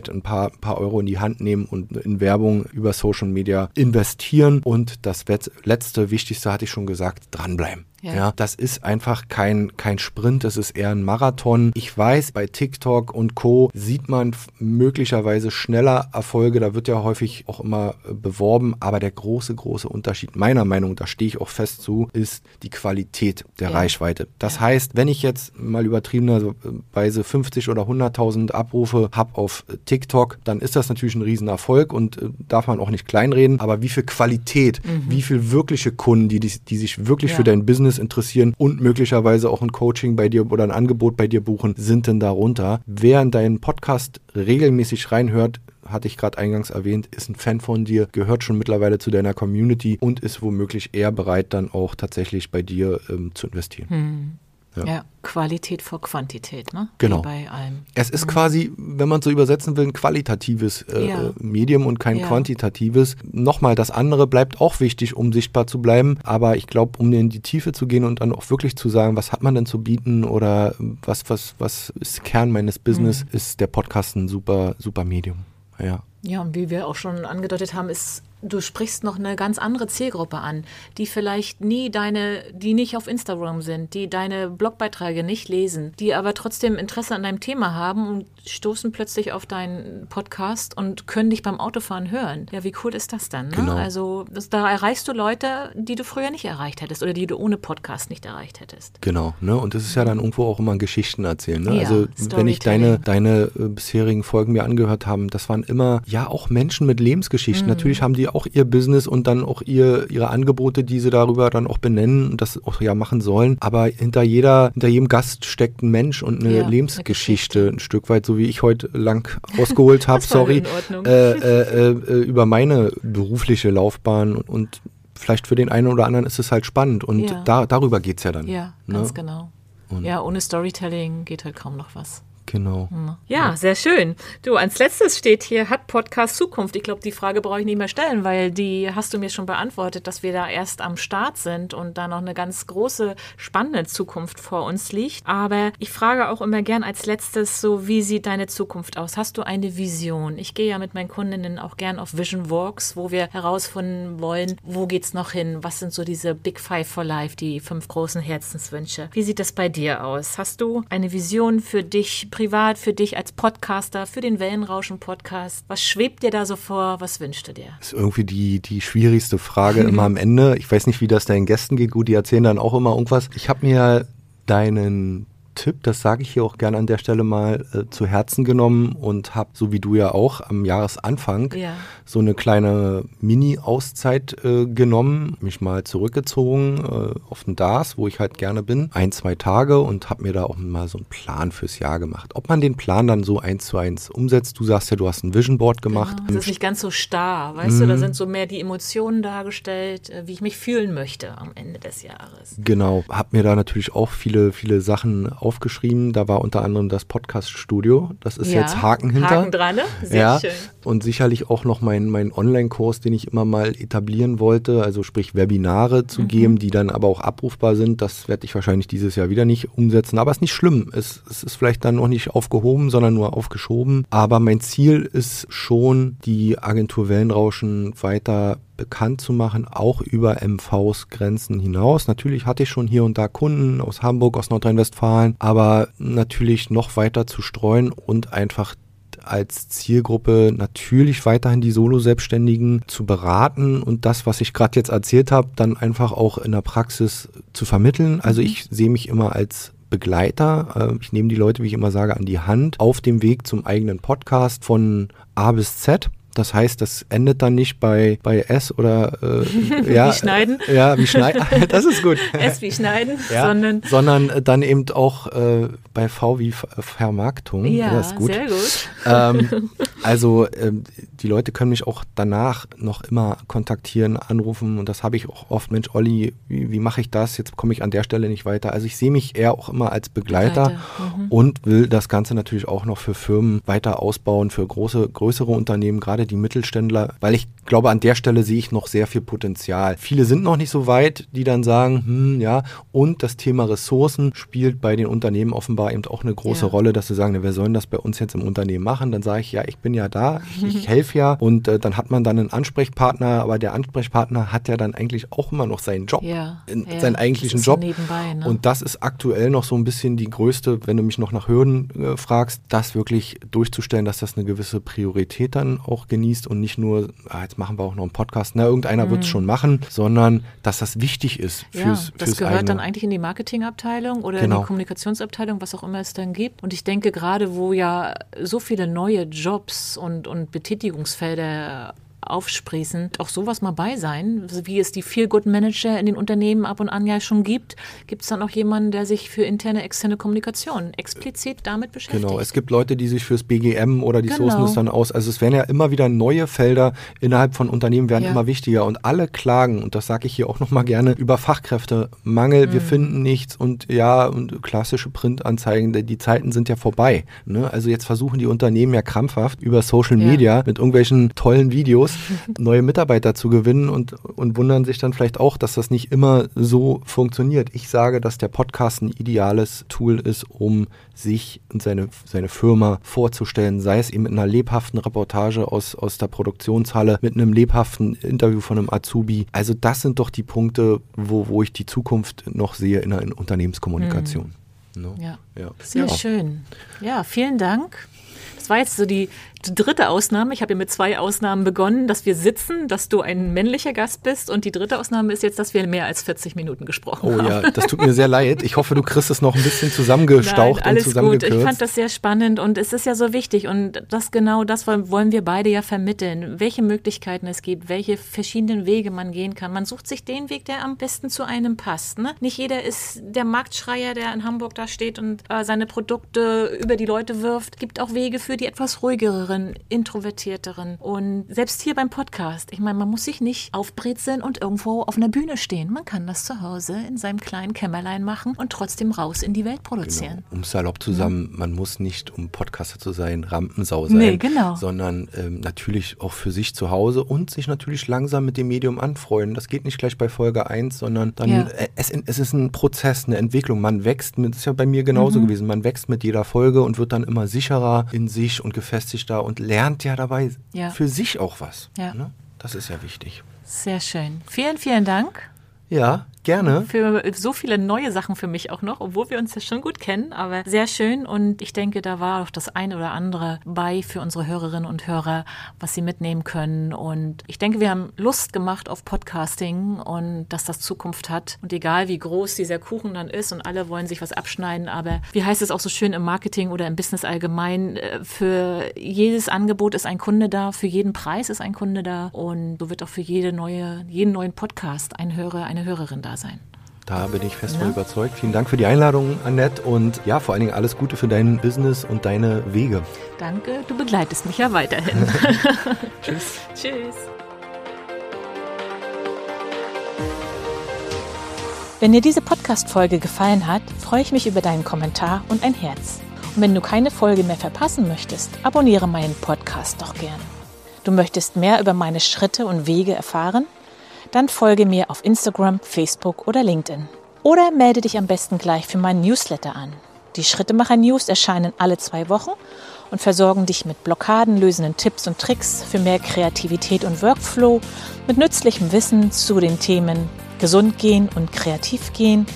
[0.08, 4.60] ein paar, paar Euro in die Hand nehmen und in Werbung über Social Media investieren.
[4.64, 5.24] Und das
[5.64, 7.86] letzte, wichtigste hatte ich schon gesagt, dranbleiben.
[8.04, 8.14] Ja.
[8.14, 8.32] ja.
[8.36, 11.72] das ist einfach kein, kein Sprint, das ist eher ein Marathon.
[11.74, 13.70] Ich weiß, bei TikTok und Co.
[13.72, 19.10] sieht man möglicherweise schneller Erfolge, da wird ja häufig auch immer äh, beworben, aber der
[19.10, 23.70] große, große Unterschied, meiner Meinung, da stehe ich auch fest zu, ist die Qualität der
[23.70, 23.74] ja.
[23.74, 24.28] Reichweite.
[24.38, 24.60] Das ja.
[24.62, 30.76] heißt, wenn ich jetzt mal übertriebenerweise 50 oder 100.000 Abrufe habe auf TikTok, dann ist
[30.76, 34.82] das natürlich ein Riesenerfolg und äh, darf man auch nicht kleinreden, aber wie viel Qualität,
[34.84, 35.04] mhm.
[35.08, 38.80] wie viel wirkliche Kunden, die, die, die sich wirklich für dein Business Business interessieren und
[38.80, 42.80] möglicherweise auch ein Coaching bei dir oder ein Angebot bei dir buchen, sind denn darunter.
[42.86, 47.84] Wer in deinen Podcast regelmäßig reinhört, hatte ich gerade eingangs erwähnt, ist ein Fan von
[47.84, 52.50] dir, gehört schon mittlerweile zu deiner Community und ist womöglich eher bereit, dann auch tatsächlich
[52.50, 53.88] bei dir ähm, zu investieren.
[53.90, 54.32] Hm.
[54.76, 54.84] Ja.
[54.84, 55.04] ja.
[55.22, 56.88] Qualität vor Quantität, ne?
[56.98, 57.20] Genau.
[57.20, 57.86] Wie bei allem.
[57.94, 58.30] Es ist mhm.
[58.30, 61.30] quasi, wenn man so übersetzen will, ein qualitatives äh, ja.
[61.38, 62.26] Medium und kein ja.
[62.26, 63.16] quantitatives.
[63.32, 66.18] Nochmal, das andere bleibt auch wichtig, um sichtbar zu bleiben.
[66.24, 69.16] Aber ich glaube, um in die Tiefe zu gehen und dann auch wirklich zu sagen,
[69.16, 73.30] was hat man denn zu bieten oder was, was, was ist Kern meines Business, mhm.
[73.32, 75.38] ist der Podcast ein super, super Medium.
[75.78, 76.02] Ja.
[76.26, 79.86] Ja, und wie wir auch schon angedeutet haben, ist du sprichst noch eine ganz andere
[79.86, 80.64] Zielgruppe an,
[80.98, 86.14] die vielleicht nie deine, die nicht auf Instagram sind, die deine Blogbeiträge nicht lesen, die
[86.14, 91.30] aber trotzdem Interesse an deinem Thema haben und stoßen plötzlich auf deinen Podcast und können
[91.30, 92.46] dich beim Autofahren hören.
[92.52, 93.48] Ja, wie cool ist das dann?
[93.48, 93.56] Ne?
[93.56, 93.76] Genau.
[93.76, 97.36] Also das, da erreichst du Leute, die du früher nicht erreicht hättest oder die du
[97.36, 99.00] ohne Podcast nicht erreicht hättest.
[99.00, 99.56] Genau, ne?
[99.56, 101.62] Und das ist ja dann irgendwo auch immer Geschichten erzählen.
[101.62, 101.74] Ne?
[101.74, 106.02] Ja, also wenn ich deine, deine äh, bisherigen Folgen mir angehört habe, das waren immer
[106.06, 107.66] ja auch Menschen mit Lebensgeschichten.
[107.66, 107.72] Mhm.
[107.72, 111.50] Natürlich haben die auch ihr Business und dann auch ihr, ihre Angebote, die sie darüber
[111.50, 113.56] dann auch benennen und das auch ja machen sollen.
[113.60, 117.78] Aber hinter jeder, hinter jedem Gast steckt ein Mensch und eine ja, Lebensgeschichte eine ein
[117.78, 119.28] Stück weit, so wie ich heute lang
[119.58, 124.80] ausgeholt habe, sorry, äh, äh, äh, über meine berufliche Laufbahn und
[125.14, 127.42] vielleicht für den einen oder anderen ist es halt spannend und ja.
[127.44, 128.48] da, darüber geht es ja dann.
[128.48, 128.94] Ja, ne?
[128.94, 129.50] ganz genau.
[129.90, 132.22] Und ja, ohne Storytelling geht halt kaum noch was.
[132.46, 132.88] Genau.
[133.26, 134.16] Ja, sehr schön.
[134.42, 136.76] Du, als letztes steht hier, hat Podcast Zukunft?
[136.76, 139.46] Ich glaube, die Frage brauche ich nicht mehr stellen, weil die hast du mir schon
[139.46, 143.84] beantwortet, dass wir da erst am Start sind und da noch eine ganz große, spannende
[143.86, 145.26] Zukunft vor uns liegt.
[145.26, 149.16] Aber ich frage auch immer gern als letztes so, wie sieht deine Zukunft aus?
[149.16, 150.38] Hast du eine Vision?
[150.38, 154.56] Ich gehe ja mit meinen Kundinnen auch gern auf Vision Walks, wo wir herausfinden wollen,
[154.62, 155.58] wo geht's noch hin?
[155.62, 159.08] Was sind so diese Big Five for Life, die fünf großen Herzenswünsche?
[159.12, 160.38] Wie sieht das bei dir aus?
[160.38, 165.64] Hast du eine Vision für dich privat, für dich als Podcaster, für den Wellenrauschen-Podcast?
[165.68, 167.00] Was schwebt dir da so vor?
[167.00, 167.76] Was wünschst du dir?
[167.78, 170.56] Das ist irgendwie die, die schwierigste Frage immer am Ende.
[170.58, 171.92] Ich weiß nicht, wie das deinen Gästen geht.
[171.92, 173.30] Gut, die erzählen dann auch immer irgendwas.
[173.36, 174.08] Ich habe mir
[174.46, 178.44] deinen Tipp, das sage ich hier auch gerne an der Stelle mal, äh, zu Herzen
[178.44, 181.74] genommen und habe, so wie du ja auch, am Jahresanfang ja.
[182.04, 188.20] so eine kleine Mini-Auszeit äh, genommen, mich mal zurückgezogen äh, auf den DAS, wo ich
[188.20, 191.52] halt gerne bin, ein, zwei Tage und habe mir da auch mal so einen Plan
[191.52, 192.32] fürs Jahr gemacht.
[192.34, 195.24] Ob man den Plan dann so eins zu eins umsetzt, du sagst ja, du hast
[195.24, 196.16] ein Vision Board gemacht.
[196.16, 196.28] Genau.
[196.28, 197.80] Das ist nicht ganz so starr, weißt mhm.
[197.80, 198.00] du, da mhm.
[198.00, 202.02] sind so mehr die Emotionen dargestellt, äh, wie ich mich fühlen möchte am Ende des
[202.02, 202.56] Jahres.
[202.58, 206.12] Genau, habe mir da natürlich auch viele, viele Sachen aufgeschrieben.
[206.12, 208.10] Da war unter anderem das Podcast-Studio.
[208.20, 209.30] Das ist ja, jetzt Haken hinter.
[209.30, 209.82] Haken dran, ne?
[210.02, 210.50] Sehr ja, schön.
[210.84, 215.34] Und sicherlich auch noch mein, mein Online-Kurs, den ich immer mal etablieren wollte, also sprich
[215.34, 216.28] Webinare zu mhm.
[216.28, 218.02] geben, die dann aber auch abrufbar sind.
[218.02, 220.18] Das werde ich wahrscheinlich dieses Jahr wieder nicht umsetzen.
[220.18, 220.90] Aber es ist nicht schlimm.
[220.92, 224.06] Es, es ist vielleicht dann noch nicht aufgehoben, sondern nur aufgeschoben.
[224.10, 231.08] Aber mein Ziel ist schon, die Agentur Wellenrauschen weiter bekannt zu machen, auch über MVs
[231.08, 232.08] Grenzen hinaus.
[232.08, 236.96] Natürlich hatte ich schon hier und da Kunden aus Hamburg, aus Nordrhein-Westfalen, aber natürlich noch
[236.96, 238.74] weiter zu streuen und einfach
[239.22, 245.32] als Zielgruppe natürlich weiterhin die Solo-Selbstständigen zu beraten und das, was ich gerade jetzt erzählt
[245.32, 248.20] habe, dann einfach auch in der Praxis zu vermitteln.
[248.20, 248.48] Also mhm.
[248.48, 250.92] ich sehe mich immer als Begleiter.
[250.92, 253.46] Äh, ich nehme die Leute, wie ich immer sage, an die Hand auf dem Weg
[253.46, 256.10] zum eigenen Podcast von A bis Z.
[256.34, 260.58] Das heißt, das endet dann nicht bei, bei S oder äh, ja, wie schneiden.
[260.72, 261.42] Ja, wie schneiden.
[261.68, 262.18] Das ist gut.
[262.32, 267.64] S wie schneiden, ja, sondern, sondern dann eben auch äh, bei V wie Vermarktung.
[267.64, 268.32] Ja, das ist gut.
[268.32, 268.88] sehr gut.
[269.06, 269.70] Ähm,
[270.02, 270.84] also ähm,
[271.20, 275.50] die Leute können mich auch danach noch immer kontaktieren, anrufen und das habe ich auch
[275.50, 275.72] oft.
[275.72, 277.38] Mensch, Olli, wie, wie mache ich das?
[277.38, 278.72] Jetzt komme ich an der Stelle nicht weiter.
[278.72, 280.70] Also ich sehe mich eher auch immer als Begleiter, Begleiter.
[281.16, 281.26] Mhm.
[281.28, 286.00] und will das Ganze natürlich auch noch für Firmen weiter ausbauen, für große, größere Unternehmen,
[286.00, 289.20] gerade gerade die Mittelständler, weil ich glaube, an der Stelle sehe ich noch sehr viel
[289.20, 289.96] Potenzial.
[289.98, 292.62] Viele sind noch nicht so weit, die dann sagen, hm, ja,
[292.92, 296.70] und das Thema Ressourcen spielt bei den Unternehmen offenbar eben auch eine große ja.
[296.70, 299.12] Rolle, dass sie sagen, wer soll das bei uns jetzt im Unternehmen machen?
[299.12, 302.10] Dann sage ich, ja, ich bin ja da, ich, helfe ja und äh, dann hat
[302.10, 306.06] man dann einen Ansprechpartner, aber der Ansprechpartner hat ja dann eigentlich auch immer noch seinen
[306.06, 307.80] Job, ja, ja, seinen eigentlichen Job.
[307.80, 308.46] Nebenbei, ne?
[308.46, 311.48] Und das ist aktuell noch so ein bisschen die größte, wenn du mich noch nach
[311.48, 316.60] Hürden äh, fragst, das wirklich durchzustellen, dass das eine gewisse Priorität dann auch genießt und
[316.60, 319.10] nicht nur, ah, jetzt machen wir auch noch einen Podcast, na, irgendeiner mhm.
[319.10, 322.68] wird es schon machen, sondern dass das wichtig ist fürs, ja, das fürs gehört eigene.
[322.68, 324.56] dann eigentlich in die Marketingabteilung oder genau.
[324.56, 326.62] in die Kommunikationsabteilung, was auch immer es dann gibt.
[326.62, 331.94] Und ich denke, gerade wo ja so viele neue Jobs und, und Betätigungsfelder
[332.30, 336.88] aufsprießen, auch sowas mal bei sein, wie es die Feel-Good-Manager in den Unternehmen ab und
[336.88, 337.76] an ja schon gibt.
[338.06, 342.24] Gibt es dann auch jemanden, der sich für interne, externe Kommunikation explizit damit beschäftigt?
[342.24, 344.48] Genau, es gibt Leute, die sich fürs BGM oder die genau.
[344.50, 345.12] sourcen es dann aus.
[345.12, 348.30] Also es werden ja immer wieder neue Felder innerhalb von Unternehmen werden ja.
[348.30, 352.66] immer wichtiger und alle klagen, und das sage ich hier auch nochmal gerne, über Fachkräftemangel,
[352.66, 352.72] mhm.
[352.72, 357.24] wir finden nichts und ja, und klassische Printanzeigen, die Zeiten sind ja vorbei.
[357.44, 357.72] Ne?
[357.72, 360.62] Also jetzt versuchen die Unternehmen ja krampfhaft über Social Media ja.
[360.66, 362.13] mit irgendwelchen tollen Videos
[362.58, 366.48] neue Mitarbeiter zu gewinnen und, und wundern sich dann vielleicht auch, dass das nicht immer
[366.54, 367.70] so funktioniert.
[367.72, 372.98] Ich sage, dass der Podcast ein ideales Tool ist, um sich und seine, seine Firma
[373.02, 378.14] vorzustellen, sei es eben mit einer lebhaften Reportage aus, aus der Produktionshalle, mit einem lebhaften
[378.14, 379.46] Interview von einem Azubi.
[379.52, 383.22] Also das sind doch die Punkte, wo, wo ich die Zukunft noch sehe in der
[383.38, 384.44] Unternehmenskommunikation.
[384.44, 384.64] Hm.
[384.96, 385.14] No?
[385.20, 385.38] Ja.
[385.58, 385.70] ja.
[385.82, 386.14] Sehr ja.
[386.14, 386.64] schön.
[387.00, 388.08] Ja, vielen Dank.
[388.56, 389.28] Das war jetzt so die
[389.66, 393.20] die dritte Ausnahme, ich habe ja mit zwei Ausnahmen begonnen, dass wir sitzen, dass du
[393.20, 396.56] ein männlicher Gast bist und die dritte Ausnahme ist jetzt, dass wir mehr als 40
[396.56, 397.46] Minuten gesprochen oh, haben.
[397.46, 398.62] Oh ja, das tut mir sehr leid.
[398.62, 401.52] Ich hoffe, du kriegst es noch ein bisschen zusammengestaucht Nein, alles und zusammengekürzt.
[401.52, 401.60] Gut.
[401.60, 404.86] Ich fand das sehr spannend und es ist ja so wichtig und das genau das
[404.86, 409.72] wollen wir beide ja vermitteln, welche Möglichkeiten es gibt, welche verschiedenen Wege man gehen kann.
[409.72, 412.18] Man sucht sich den Weg, der am besten zu einem passt.
[412.18, 412.34] Ne?
[412.40, 416.96] Nicht jeder ist der Marktschreier, der in Hamburg da steht und äh, seine Produkte über
[416.96, 417.74] die Leute wirft.
[417.74, 420.96] Es gibt auch Wege für die etwas ruhigeren ruhigeren, introvertierteren.
[420.96, 425.16] Und selbst hier beim Podcast, ich meine, man muss sich nicht aufbrezeln und irgendwo auf
[425.16, 425.92] einer Bühne stehen.
[425.92, 429.64] Man kann das zu Hause in seinem kleinen Kämmerlein machen und trotzdem raus in die
[429.64, 430.44] Welt produzieren.
[430.50, 430.56] Genau.
[430.56, 434.76] Um salopp zusammen, man muss nicht, um Podcaster zu sein, Rampensau sein, nee, genau.
[434.76, 438.98] sondern ähm, natürlich auch für sich zu Hause und sich natürlich langsam mit dem Medium
[438.98, 439.54] anfreunden.
[439.54, 441.62] Das geht nicht gleich bei Folge 1, sondern dann, ja.
[441.68, 443.80] äh, es, es, ist ein Prozess, eine Entwicklung.
[443.80, 445.46] Man wächst mit, das ist ja bei mir genauso mhm.
[445.46, 449.43] gewesen, man wächst mit jeder Folge und wird dann immer sicherer in sich und gefestigter
[449.44, 450.90] und lernt ja dabei ja.
[450.90, 451.90] für sich auch was.
[451.96, 452.14] Ja.
[452.14, 452.30] Ne?
[452.58, 453.44] Das ist ja wichtig.
[453.64, 454.40] Sehr schön.
[454.46, 455.50] Vielen, vielen Dank.
[455.88, 456.82] Ja, Gerne.
[456.82, 459.98] Für so viele neue Sachen für mich auch noch, obwohl wir uns ja schon gut
[459.98, 461.24] kennen, aber sehr schön.
[461.24, 465.06] Und ich denke, da war auch das eine oder andere bei für unsere Hörerinnen und
[465.06, 465.46] Hörer,
[465.80, 466.92] was sie mitnehmen können.
[466.92, 471.58] Und ich denke, wir haben Lust gemacht auf Podcasting und dass das Zukunft hat.
[471.62, 475.22] Und egal wie groß dieser Kuchen dann ist und alle wollen sich was abschneiden, aber
[475.32, 479.48] wie heißt es auch so schön im Marketing oder im Business allgemein, äh, für jedes
[479.48, 483.02] Angebot ist ein Kunde da, für jeden Preis ist ein Kunde da und so wird
[483.02, 486.60] auch für jede neue, jeden neuen Podcast ein Hörer, eine Hörerin da sein.
[487.06, 487.80] Da bin ich fest ja.
[487.80, 488.38] von überzeugt.
[488.38, 489.82] Vielen Dank für die Einladung, Annette.
[489.82, 493.02] Und ja, vor allen Dingen alles Gute für dein Business und deine Wege.
[493.38, 495.26] Danke, du begleitest mich ja weiterhin.
[496.22, 496.60] Tschüss.
[496.74, 497.14] Tschüss.
[502.00, 506.20] Wenn dir diese Podcast-Folge gefallen hat, freue ich mich über deinen Kommentar und ein Herz.
[506.54, 510.40] Und wenn du keine Folge mehr verpassen möchtest, abonniere meinen Podcast doch gern.
[511.04, 513.66] Du möchtest mehr über meine Schritte und Wege erfahren?
[514.34, 517.08] Dann folge mir auf Instagram, Facebook oder LinkedIn.
[517.44, 519.92] Oder melde dich am besten gleich für meinen Newsletter an.
[520.34, 522.50] Die Schrittemacher News erscheinen alle zwei Wochen
[523.12, 527.80] und versorgen dich mit blockadenlösenden Tipps und Tricks für mehr Kreativität und Workflow,
[528.26, 530.28] mit nützlichem Wissen zu den Themen
[530.58, 532.46] Gesund gehen und kreativ gehen,